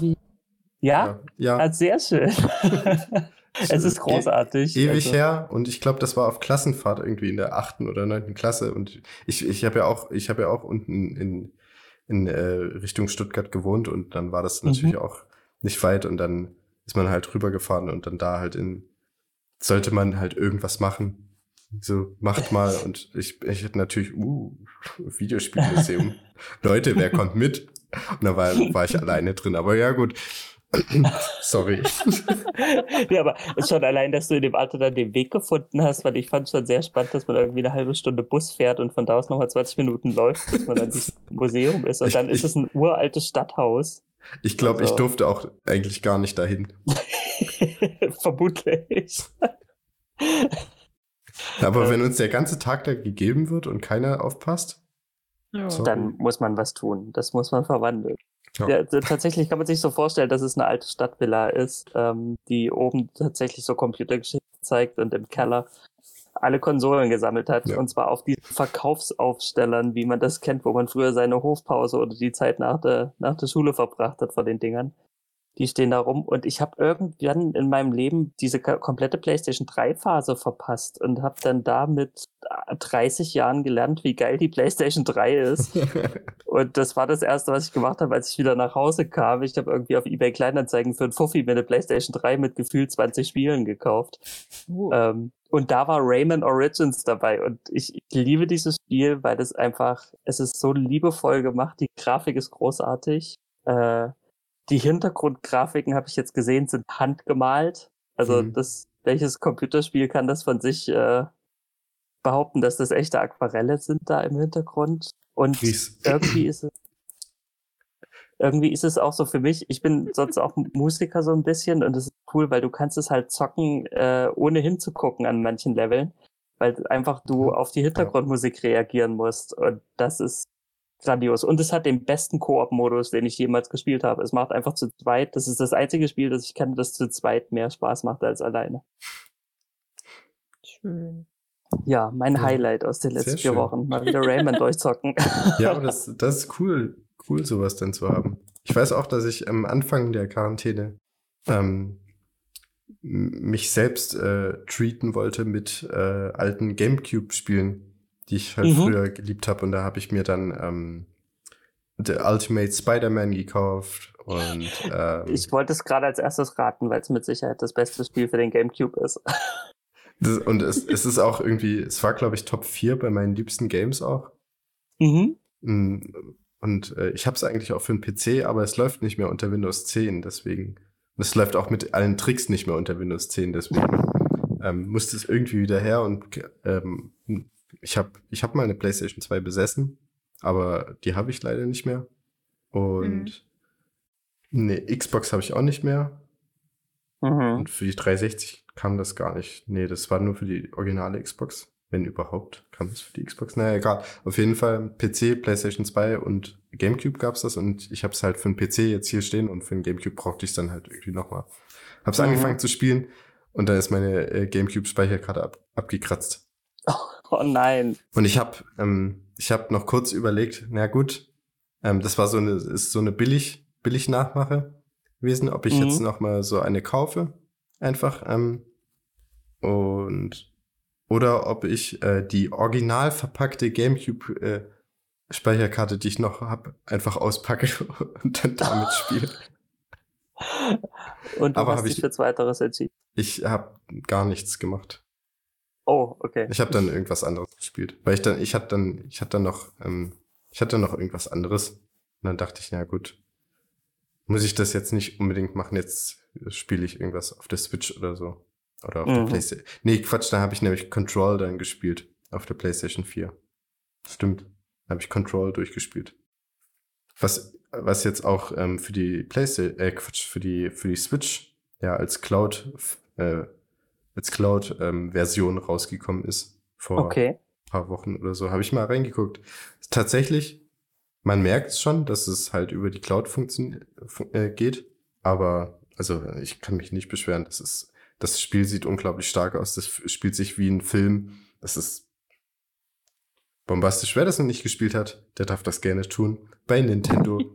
Ja? 0.79 1.19
Ja. 1.37 1.57
ja. 1.57 1.71
sehr 1.71 1.99
schön. 1.99 2.31
es 3.59 3.83
ist 3.83 3.99
großartig. 3.99 4.75
E 4.75 4.85
ewig 4.85 5.05
also. 5.07 5.13
her 5.13 5.47
und 5.51 5.67
ich 5.67 5.81
glaube, 5.81 5.99
das 5.99 6.15
war 6.17 6.27
auf 6.27 6.39
Klassenfahrt 6.39 6.99
irgendwie 6.99 7.29
in 7.29 7.37
der 7.37 7.55
achten 7.57 7.87
oder 7.87 8.05
neunten 8.05 8.33
Klasse 8.33 8.73
und 8.73 9.01
ich, 9.25 9.47
ich 9.47 9.65
habe 9.65 9.79
ja 9.79 9.85
auch, 9.85 10.11
ich 10.11 10.29
habe 10.29 10.43
ja 10.43 10.47
auch 10.47 10.63
unten 10.63 11.15
in, 11.15 11.53
in 12.07 12.27
äh, 12.27 12.39
Richtung 12.39 13.07
Stuttgart 13.07 13.51
gewohnt 13.51 13.87
und 13.87 14.15
dann 14.15 14.31
war 14.31 14.43
das 14.43 14.63
natürlich 14.63 14.93
mhm. 14.93 14.99
auch 14.99 15.23
nicht 15.61 15.81
weit 15.83 16.05
und 16.05 16.17
dann 16.17 16.55
ist 16.85 16.95
man 16.95 17.09
halt 17.09 17.33
rübergefahren 17.33 17.89
und 17.89 18.07
dann 18.07 18.17
da 18.17 18.39
halt 18.39 18.55
in, 18.55 18.83
sollte 19.59 19.93
man 19.93 20.19
halt 20.19 20.33
irgendwas 20.33 20.79
machen 20.79 21.30
so, 21.79 22.15
macht 22.19 22.51
mal. 22.51 22.75
Und 22.83 23.09
ich, 23.13 23.41
ich 23.43 23.63
hätte 23.63 23.77
natürlich, 23.77 24.13
uh, 24.15 24.51
Videospielmuseum. 24.97 26.15
Leute, 26.63 26.95
wer 26.95 27.09
kommt 27.09 27.35
mit? 27.35 27.67
Und 28.09 28.23
da 28.23 28.35
war, 28.35 28.53
war 28.73 28.85
ich 28.85 28.99
alleine 28.99 29.33
drin. 29.33 29.55
Aber 29.55 29.75
ja, 29.75 29.91
gut. 29.91 30.13
Sorry. 31.41 31.81
ja, 33.09 33.21
aber 33.21 33.35
schon 33.67 33.83
allein, 33.83 34.11
dass 34.11 34.29
du 34.29 34.35
in 34.35 34.41
dem 34.41 34.55
Alter 34.55 34.77
dann 34.77 34.95
den 34.95 35.13
Weg 35.13 35.31
gefunden 35.31 35.81
hast, 35.81 36.05
weil 36.05 36.15
ich 36.15 36.29
fand 36.29 36.49
schon 36.49 36.65
sehr 36.65 36.81
spannend, 36.81 37.13
dass 37.13 37.27
man 37.27 37.35
irgendwie 37.35 37.59
eine 37.59 37.73
halbe 37.73 37.93
Stunde 37.93 38.23
Bus 38.23 38.51
fährt 38.51 38.79
und 38.79 38.93
von 38.93 39.05
da 39.05 39.17
aus 39.17 39.29
nochmal 39.29 39.49
20 39.49 39.77
Minuten 39.77 40.13
läuft, 40.13 40.49
bis 40.49 40.67
man 40.67 40.77
dann 40.77 40.89
dieses 40.89 41.13
Museum 41.29 41.85
ist. 41.85 42.01
Und 42.01 42.07
ich, 42.07 42.13
dann 42.13 42.29
ist 42.29 42.45
es 42.45 42.55
ein 42.55 42.69
uraltes 42.73 43.27
Stadthaus. 43.27 44.03
Ich 44.43 44.57
glaube, 44.57 44.79
also. 44.79 44.93
ich 44.93 44.97
durfte 44.97 45.27
auch 45.27 45.45
eigentlich 45.65 46.01
gar 46.01 46.17
nicht 46.17 46.37
dahin. 46.37 46.71
Vermutlich. 48.21 49.23
Aber 51.61 51.89
wenn 51.89 52.01
uns 52.01 52.17
der 52.17 52.29
ganze 52.29 52.59
Tag 52.59 52.83
da 52.83 52.93
gegeben 52.93 53.49
wird 53.49 53.67
und 53.67 53.81
keiner 53.81 54.23
aufpasst, 54.23 54.81
ja. 55.51 55.67
dann 55.83 56.15
muss 56.17 56.39
man 56.39 56.57
was 56.57 56.73
tun. 56.73 57.11
Das 57.13 57.33
muss 57.33 57.51
man 57.51 57.65
verwandeln. 57.65 58.15
Ja. 58.57 58.67
Ja, 58.67 58.83
tatsächlich 58.83 59.49
kann 59.49 59.59
man 59.59 59.67
sich 59.67 59.79
so 59.79 59.91
vorstellen, 59.91 60.29
dass 60.29 60.41
es 60.41 60.57
eine 60.57 60.67
alte 60.67 60.87
Stadtvilla 60.87 61.49
ist, 61.49 61.91
ähm, 61.95 62.35
die 62.49 62.69
oben 62.69 63.09
tatsächlich 63.13 63.63
so 63.63 63.75
Computergeschichte 63.75 64.45
zeigt 64.59 64.99
und 64.99 65.13
im 65.13 65.29
Keller 65.29 65.67
alle 66.33 66.59
Konsolen 66.59 67.09
gesammelt 67.09 67.49
hat. 67.49 67.67
Ja. 67.67 67.77
Und 67.77 67.89
zwar 67.89 68.11
auf 68.11 68.23
diesen 68.23 68.43
Verkaufsaufstellern, 68.43 69.95
wie 69.95 70.05
man 70.05 70.19
das 70.19 70.41
kennt, 70.41 70.65
wo 70.65 70.73
man 70.73 70.87
früher 70.87 71.13
seine 71.13 71.41
Hofpause 71.43 71.97
oder 71.97 72.15
die 72.15 72.31
Zeit 72.31 72.59
nach 72.59 72.81
der, 72.81 73.13
nach 73.19 73.35
der 73.35 73.47
Schule 73.47 73.73
verbracht 73.73 74.21
hat 74.21 74.33
vor 74.33 74.43
den 74.43 74.59
Dingern. 74.59 74.93
Die 75.57 75.67
stehen 75.67 75.91
da 75.91 75.99
rum 75.99 76.23
und 76.23 76.45
ich 76.45 76.61
habe 76.61 76.71
irgendwann 76.77 77.51
in 77.53 77.69
meinem 77.69 77.91
Leben 77.91 78.33
diese 78.39 78.59
komplette 78.59 79.17
PlayStation 79.17 79.65
3 79.65 79.95
Phase 79.95 80.35
verpasst 80.35 81.01
und 81.01 81.21
habe 81.21 81.35
dann 81.41 81.63
da 81.63 81.87
mit 81.87 82.25
30 82.77 83.33
Jahren 83.33 83.63
gelernt, 83.63 84.03
wie 84.03 84.15
geil 84.15 84.37
die 84.37 84.47
PlayStation 84.47 85.03
3 85.03 85.37
ist. 85.37 85.77
und 86.45 86.77
das 86.77 86.95
war 86.95 87.05
das 87.05 87.21
erste, 87.21 87.51
was 87.51 87.67
ich 87.67 87.73
gemacht 87.73 88.01
habe, 88.01 88.15
als 88.15 88.31
ich 88.31 88.37
wieder 88.37 88.55
nach 88.55 88.75
Hause 88.75 89.07
kam. 89.07 89.43
Ich 89.43 89.57
habe 89.57 89.71
irgendwie 89.71 89.97
auf 89.97 90.05
eBay 90.05 90.31
Kleinanzeigen 90.31 90.93
für 90.93 91.05
ein 91.05 91.11
Fuffi 91.11 91.43
mir 91.43 91.51
eine 91.51 91.63
PlayStation 91.63 92.13
3 92.13 92.37
mit 92.37 92.55
gefühlt 92.55 92.91
20 92.91 93.27
Spielen 93.27 93.65
gekauft. 93.65 94.19
Uh. 94.69 94.91
Ähm, 94.93 95.31
und 95.49 95.69
da 95.69 95.87
war 95.87 95.99
Rayman 96.01 96.43
Origins 96.43 97.03
dabei 97.03 97.43
und 97.43 97.59
ich, 97.69 97.93
ich 97.93 98.01
liebe 98.13 98.47
dieses 98.47 98.77
Spiel, 98.77 99.21
weil 99.21 99.39
es 99.41 99.53
einfach, 99.53 100.05
es 100.23 100.39
ist 100.39 100.57
so 100.57 100.71
liebevoll 100.71 101.43
gemacht, 101.43 101.81
die 101.81 101.87
Grafik 101.97 102.37
ist 102.37 102.51
großartig. 102.51 103.35
Äh, 103.65 104.09
die 104.71 104.79
Hintergrundgrafiken 104.79 105.93
habe 105.93 106.07
ich 106.07 106.15
jetzt 106.15 106.33
gesehen, 106.33 106.67
sind 106.67 106.85
handgemalt. 106.89 107.91
Also 108.15 108.41
mhm. 108.41 108.53
das, 108.53 108.87
welches 109.03 109.39
Computerspiel 109.39 110.07
kann 110.07 110.27
das 110.27 110.43
von 110.43 110.61
sich 110.61 110.87
äh, 110.89 111.25
behaupten, 112.23 112.61
dass 112.61 112.77
das 112.77 112.91
echte 112.91 113.19
Aquarelle 113.19 113.77
sind 113.77 114.01
da 114.05 114.21
im 114.21 114.39
Hintergrund? 114.39 115.11
Und 115.33 115.59
Please. 115.59 115.91
irgendwie 116.05 116.47
ist 116.47 116.63
es 116.63 116.71
irgendwie 118.39 118.71
ist 118.71 118.83
es 118.83 118.97
auch 118.97 119.13
so 119.13 119.25
für 119.25 119.39
mich, 119.39 119.69
ich 119.69 119.83
bin 119.83 120.09
sonst 120.13 120.39
auch 120.39 120.55
Musiker 120.73 121.21
so 121.21 121.31
ein 121.31 121.43
bisschen 121.43 121.83
und 121.83 121.95
es 121.95 122.07
ist 122.07 122.13
cool, 122.33 122.49
weil 122.49 122.61
du 122.61 122.71
kannst 122.71 122.97
es 122.97 123.11
halt 123.11 123.31
zocken, 123.31 123.85
äh, 123.87 124.29
ohne 124.35 124.61
hinzugucken 124.61 125.27
an 125.27 125.43
manchen 125.43 125.75
Leveln, 125.75 126.11
weil 126.57 126.75
einfach 126.87 127.19
du 127.23 127.43
mhm. 127.43 127.49
auf 127.49 127.71
die 127.71 127.83
Hintergrundmusik 127.83 128.63
reagieren 128.63 129.15
musst 129.15 129.55
und 129.55 129.81
das 129.95 130.19
ist 130.19 130.50
grandios. 131.01 131.43
Und 131.43 131.59
es 131.59 131.73
hat 131.73 131.85
den 131.85 132.05
besten 132.05 132.39
Koop-Modus, 132.39 133.11
den 133.11 133.25
ich 133.25 133.37
jemals 133.37 133.69
gespielt 133.69 134.03
habe. 134.03 134.23
Es 134.23 134.31
macht 134.31 134.51
einfach 134.51 134.73
zu 134.73 134.89
zweit. 134.95 135.35
Das 135.35 135.47
ist 135.47 135.59
das 135.59 135.73
einzige 135.73 136.07
Spiel, 136.07 136.29
das 136.29 136.45
ich 136.45 136.53
kenne, 136.53 136.75
das 136.75 136.93
zu 136.93 137.09
zweit 137.09 137.51
mehr 137.51 137.69
Spaß 137.69 138.03
macht 138.03 138.23
als 138.23 138.41
alleine. 138.41 138.83
Schön. 140.63 141.25
Ja, 141.85 142.11
mein 142.11 142.35
ja, 142.35 142.41
Highlight 142.41 142.85
aus 142.85 142.99
den 142.99 143.11
letzten 143.11 143.37
vier 143.37 143.55
Wochen. 143.55 143.87
Mal 143.87 144.05
wieder 144.05 144.21
Rayman 144.21 144.55
durchzocken. 144.59 145.15
Ja, 145.59 145.71
aber 145.71 145.81
das, 145.81 146.11
das 146.17 146.37
ist 146.37 146.59
cool, 146.59 146.97
cool, 147.29 147.45
sowas 147.45 147.75
dann 147.75 147.93
zu 147.93 148.09
haben. 148.09 148.39
Ich 148.63 148.75
weiß 148.75 148.91
auch, 148.91 149.07
dass 149.07 149.25
ich 149.25 149.47
am 149.47 149.65
Anfang 149.65 150.11
der 150.11 150.27
Quarantäne 150.27 150.97
ähm, 151.47 151.99
mich 153.01 153.71
selbst 153.71 154.15
äh, 154.15 154.63
treaten 154.65 155.15
wollte 155.15 155.45
mit 155.45 155.87
äh, 155.91 155.95
alten 155.95 156.75
Gamecube-Spielen 156.75 157.90
die 158.31 158.37
ich 158.37 158.57
halt 158.57 158.69
mhm. 158.69 158.75
früher 158.75 159.09
geliebt 159.09 159.47
habe. 159.47 159.65
Und 159.65 159.73
da 159.73 159.83
habe 159.83 159.99
ich 159.99 160.11
mir 160.11 160.23
dann 160.23 160.57
ähm, 160.59 161.05
The 161.97 162.15
Ultimate 162.23 162.71
Spider-Man 162.71 163.31
gekauft. 163.31 164.13
Und 164.25 164.71
ähm, 164.91 165.25
ich 165.27 165.51
wollte 165.51 165.73
es 165.73 165.83
gerade 165.83 166.05
als 166.05 166.17
erstes 166.17 166.57
raten, 166.57 166.89
weil 166.89 167.01
es 167.01 167.09
mit 167.09 167.25
Sicherheit 167.25 167.61
das 167.61 167.73
beste 167.73 168.03
Spiel 168.05 168.27
für 168.27 168.37
den 168.37 168.49
GameCube 168.49 168.99
ist. 169.01 169.19
Das, 170.23 170.37
und 170.37 170.61
es, 170.61 170.85
es 170.85 171.07
ist 171.07 171.17
auch 171.17 171.41
irgendwie, 171.41 171.79
es 171.79 172.03
war, 172.03 172.13
glaube 172.13 172.35
ich, 172.35 172.45
Top 172.45 172.63
4 172.63 172.99
bei 172.99 173.09
meinen 173.09 173.33
liebsten 173.33 173.69
Games 173.69 174.03
auch. 174.03 174.29
Mhm. 174.99 175.37
Mm, 175.61 175.97
und 176.59 176.95
äh, 176.95 177.09
ich 177.09 177.25
habe 177.25 177.35
es 177.35 177.43
eigentlich 177.43 177.73
auch 177.73 177.81
für 177.81 177.97
den 177.97 178.01
PC, 178.01 178.45
aber 178.45 178.61
es 178.61 178.77
läuft 178.77 179.01
nicht 179.01 179.17
mehr 179.17 179.29
unter 179.29 179.51
Windows 179.51 179.87
10, 179.87 180.21
deswegen. 180.21 180.75
Es 181.17 181.33
läuft 181.33 181.55
auch 181.55 181.71
mit 181.71 181.95
allen 181.95 182.17
Tricks 182.17 182.49
nicht 182.49 182.67
mehr 182.67 182.75
unter 182.75 182.99
Windows 182.99 183.29
10, 183.29 183.53
deswegen 183.53 183.81
ähm, 184.63 184.89
musste 184.89 185.17
es 185.17 185.25
irgendwie 185.25 185.61
wieder 185.61 185.79
her 185.79 186.03
und 186.03 186.23
ähm, 186.65 187.13
ich 187.81 187.97
habe 187.97 188.11
ich 188.29 188.43
hab 188.43 188.55
mal 188.55 188.63
eine 188.63 188.75
PlayStation 188.75 189.21
2 189.21 189.39
besessen, 189.39 189.97
aber 190.41 190.97
die 191.03 191.15
habe 191.15 191.31
ich 191.31 191.41
leider 191.41 191.65
nicht 191.65 191.85
mehr. 191.85 192.07
Und 192.71 193.45
mhm. 194.51 194.69
eine 194.69 194.85
Xbox 194.97 195.31
habe 195.31 195.41
ich 195.41 195.53
auch 195.53 195.61
nicht 195.61 195.83
mehr. 195.83 196.21
Mhm. 197.21 197.59
Und 197.59 197.69
für 197.69 197.85
die 197.85 197.95
360 197.95 198.65
kam 198.75 198.97
das 198.97 199.15
gar 199.15 199.35
nicht. 199.35 199.67
Nee, 199.67 199.87
das 199.87 200.09
war 200.09 200.19
nur 200.19 200.35
für 200.35 200.45
die 200.45 200.71
originale 200.73 201.21
Xbox. 201.21 201.67
Wenn 201.89 202.05
überhaupt, 202.05 202.65
kam 202.71 202.87
es 202.87 203.01
für 203.01 203.11
die 203.11 203.25
Xbox. 203.25 203.57
Naja, 203.57 203.75
egal. 203.75 204.03
Auf 204.23 204.37
jeden 204.37 204.55
Fall 204.55 204.95
PC, 204.97 205.41
PlayStation 205.41 205.85
2 205.85 206.19
und 206.19 206.57
GameCube 206.71 207.17
gab's 207.17 207.41
das 207.41 207.57
und 207.57 207.91
ich 207.91 208.05
habe 208.05 208.13
es 208.13 208.23
halt 208.23 208.37
für 208.37 208.49
den 208.49 208.55
PC 208.55 208.89
jetzt 208.89 209.09
hier 209.09 209.21
stehen 209.21 209.49
und 209.49 209.65
für 209.65 209.75
den 209.75 209.83
GameCube 209.83 210.15
brauchte 210.15 210.45
ich 210.45 210.53
dann 210.53 210.71
halt 210.71 210.87
irgendwie 210.87 211.11
nochmal. 211.11 211.43
Hab's 212.05 212.19
mhm. 212.19 212.25
angefangen 212.25 212.59
zu 212.59 212.69
spielen 212.69 213.09
und 213.51 213.67
da 213.67 213.77
ist 213.77 213.91
meine 213.91 214.31
äh, 214.31 214.47
GameCube-Speicherkarte 214.47 215.43
ab, 215.43 215.59
abgekratzt. 215.75 216.49
Oh, 217.33 217.43
nein. 217.43 217.97
Und 218.13 218.25
ich 218.25 218.37
habe 218.37 218.57
ähm, 218.77 219.23
ich 219.37 219.53
habe 219.53 219.73
noch 219.73 219.85
kurz 219.85 220.11
überlegt, 220.11 220.65
na 220.69 220.87
gut, 220.87 221.31
ähm, 221.81 222.01
das 222.01 222.17
war 222.17 222.27
so 222.27 222.37
eine 222.37 222.51
ist 222.51 222.91
so 222.91 222.99
eine 222.99 223.13
billig 223.13 223.65
billig 223.83 224.09
Nachmache 224.09 224.83
gewesen, 225.21 225.47
ob 225.47 225.65
ich 225.65 225.75
mhm. 225.75 225.85
jetzt 225.85 226.01
noch 226.01 226.19
mal 226.19 226.43
so 226.43 226.59
eine 226.59 226.81
kaufe, 226.81 227.31
einfach 227.79 228.23
ähm, 228.27 228.65
und 229.61 230.51
oder 231.07 231.47
ob 231.47 231.63
ich 231.63 232.03
äh, 232.03 232.21
die 232.21 232.51
original 232.51 233.11
verpackte 233.11 233.71
GameCube 233.71 234.41
äh, 234.41 234.65
Speicherkarte, 235.29 235.97
die 235.97 236.09
ich 236.09 236.19
noch 236.19 236.41
habe, 236.41 236.75
einfach 236.85 237.15
auspacke 237.15 237.67
und 238.23 238.43
dann 238.43 238.55
damit 238.57 238.89
spiele. 238.93 239.29
Und 241.37 241.55
du 241.55 241.61
Aber 241.61 241.75
hast 241.75 241.85
dich 241.85 241.93
ich, 241.93 242.01
für 242.01 242.09
Zweiteres 242.09 242.61
entschieden? 242.61 242.91
Ich 243.13 243.45
habe 243.45 243.75
gar 244.07 244.25
nichts 244.25 244.57
gemacht. 244.57 245.00
Oh, 245.85 246.15
okay. 246.19 246.47
Ich 246.49 246.59
habe 246.59 246.71
dann 246.71 246.87
irgendwas 246.87 247.23
anderes 247.23 247.55
gespielt, 247.55 247.97
weil 248.03 248.13
ich 248.13 248.21
dann, 248.21 248.41
ich 248.41 248.53
hatte 248.55 248.67
dann, 248.69 249.05
ich 249.09 249.21
hatte 249.21 249.31
dann 249.31 249.43
noch, 249.43 249.71
ähm, 249.83 250.13
ich 250.49 250.61
hatte 250.61 250.77
noch 250.77 250.93
irgendwas 250.93 251.27
anderes. 251.27 251.69
Und 251.69 252.27
dann 252.27 252.37
dachte 252.37 252.61
ich, 252.61 252.71
na 252.71 252.83
gut, 252.83 253.17
muss 254.25 254.43
ich 254.43 254.55
das 254.55 254.73
jetzt 254.73 254.93
nicht 254.93 255.19
unbedingt 255.19 255.55
machen. 255.55 255.75
Jetzt 255.75 256.19
spiele 256.47 256.85
ich 256.85 256.99
irgendwas 256.99 257.37
auf 257.37 257.47
der 257.47 257.57
Switch 257.57 257.97
oder 257.97 258.15
so. 258.15 258.45
Oder 258.83 259.03
auf 259.03 259.07
mhm. 259.07 259.15
der 259.15 259.23
PlayStation. 259.25 259.67
Nee, 259.83 260.01
Quatsch, 260.01 260.31
da 260.31 260.39
habe 260.39 260.53
ich 260.53 260.61
nämlich 260.61 260.89
Control 260.89 261.37
dann 261.37 261.57
gespielt. 261.57 262.07
Auf 262.29 262.45
der 262.45 262.53
PlayStation 262.53 263.03
4. 263.03 263.33
Stimmt. 264.07 264.41
Da 264.87 264.91
habe 264.91 265.01
ich 265.01 265.09
Control 265.09 265.51
durchgespielt. 265.51 266.15
Was, 267.19 267.57
was 267.71 268.03
jetzt 268.03 268.23
auch 268.23 268.55
ähm, 268.57 268.79
für 268.79 268.93
die 268.93 269.23
PlayStation, 269.23 269.79
äh, 269.79 269.91
Quatsch, 269.91 270.25
für 270.25 270.39
die, 270.39 270.69
für 270.69 270.87
die 270.87 270.95
Switch 270.95 271.55
ja 271.81 271.95
als 271.95 272.21
Cloud, 272.21 272.71
äh, 273.17 273.43
als 274.15 274.31
Cloud-Version 274.31 275.57
ähm, 275.57 275.63
rausgekommen 275.63 276.23
ist. 276.23 276.59
Vor 276.77 277.05
okay. 277.05 277.39
paar 277.69 277.89
Wochen 277.89 278.15
oder 278.15 278.33
so. 278.33 278.51
Habe 278.51 278.61
ich 278.61 278.71
mal 278.71 278.85
reingeguckt. 278.85 279.39
Tatsächlich, 279.89 280.61
man 281.23 281.41
merkt 281.41 281.75
schon, 281.75 282.05
dass 282.05 282.27
es 282.27 282.53
halt 282.53 282.71
über 282.71 282.89
die 282.89 283.01
Cloud 283.01 283.27
funktioniert, 283.27 283.85
äh, 284.33 284.49
geht. 284.49 284.85
Aber, 285.21 285.79
also, 285.97 286.23
ich 286.41 286.61
kann 286.61 286.77
mich 286.77 286.91
nicht 286.91 287.09
beschweren. 287.09 287.45
Das 287.45 287.59
ist 287.59 287.91
das 288.21 288.39
Spiel 288.39 288.65
sieht 288.65 288.85
unglaublich 288.85 289.27
stark 289.27 289.55
aus. 289.55 289.73
Das 289.73 289.87
spielt 289.87 290.35
sich 290.35 290.59
wie 290.59 290.69
ein 290.69 290.81
Film. 290.81 291.39
Das 291.59 291.75
ist 291.75 292.07
bombastisch. 293.65 294.15
Wer 294.15 294.25
das 294.25 294.37
noch 294.37 294.45
nicht 294.45 294.61
gespielt 294.61 294.93
hat, 294.93 295.25
der 295.39 295.47
darf 295.47 295.63
das 295.63 295.81
gerne 295.81 296.03
tun. 296.03 296.37
Bei 296.67 296.81
Nintendo. 296.81 297.39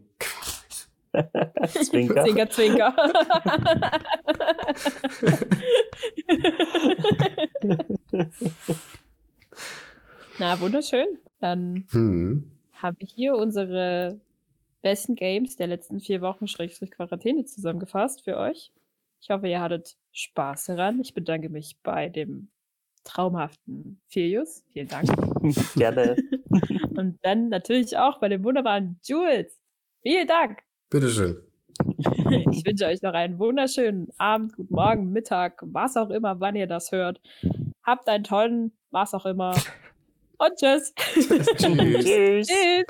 zwinker. 1.68 2.24
Zwinker, 2.24 2.50
zwinker. 2.50 2.94
Na, 10.38 10.60
wunderschön. 10.60 11.06
Dann 11.40 11.86
hm. 11.90 12.50
habe 12.72 12.96
ich 13.00 13.12
hier 13.12 13.36
unsere 13.36 14.20
besten 14.82 15.14
Games 15.14 15.56
der 15.56 15.66
letzten 15.66 16.00
vier 16.00 16.20
Wochen 16.20 16.46
Schrägstrich 16.46 16.90
Quarantäne 16.90 17.44
zusammengefasst 17.44 18.22
für 18.22 18.36
euch. 18.36 18.72
Ich 19.20 19.30
hoffe, 19.30 19.48
ihr 19.48 19.60
hattet 19.60 19.96
Spaß 20.12 20.66
daran. 20.66 21.00
Ich 21.00 21.14
bedanke 21.14 21.48
mich 21.48 21.76
bei 21.82 22.08
dem 22.08 22.48
traumhaften 23.04 24.00
Filius. 24.08 24.64
Vielen 24.72 24.88
Dank. 24.88 25.08
Gerne. 25.74 26.16
Und 26.96 27.18
dann 27.22 27.48
natürlich 27.48 27.96
auch 27.96 28.20
bei 28.20 28.28
dem 28.28 28.44
wunderbaren 28.44 29.00
Jules. 29.04 29.58
Vielen 30.02 30.26
Dank. 30.26 30.62
Bitteschön. 30.90 31.42
Ich 32.50 32.64
wünsche 32.64 32.86
euch 32.86 33.02
noch 33.02 33.12
einen 33.12 33.38
wunderschönen 33.38 34.08
Abend, 34.16 34.56
guten 34.56 34.74
Morgen, 34.74 35.12
Mittag, 35.12 35.60
was 35.62 35.96
auch 35.96 36.08
immer, 36.10 36.40
wann 36.40 36.56
ihr 36.56 36.66
das 36.66 36.90
hört. 36.90 37.20
Habt 37.82 38.08
einen 38.08 38.24
tollen, 38.24 38.72
was 38.90 39.12
auch 39.14 39.26
immer. 39.26 39.54
Und 40.38 40.56
tschüss. 40.56 40.94
tschüss. 40.96 41.46
tschüss. 41.56 42.46
tschüss. 42.46 42.86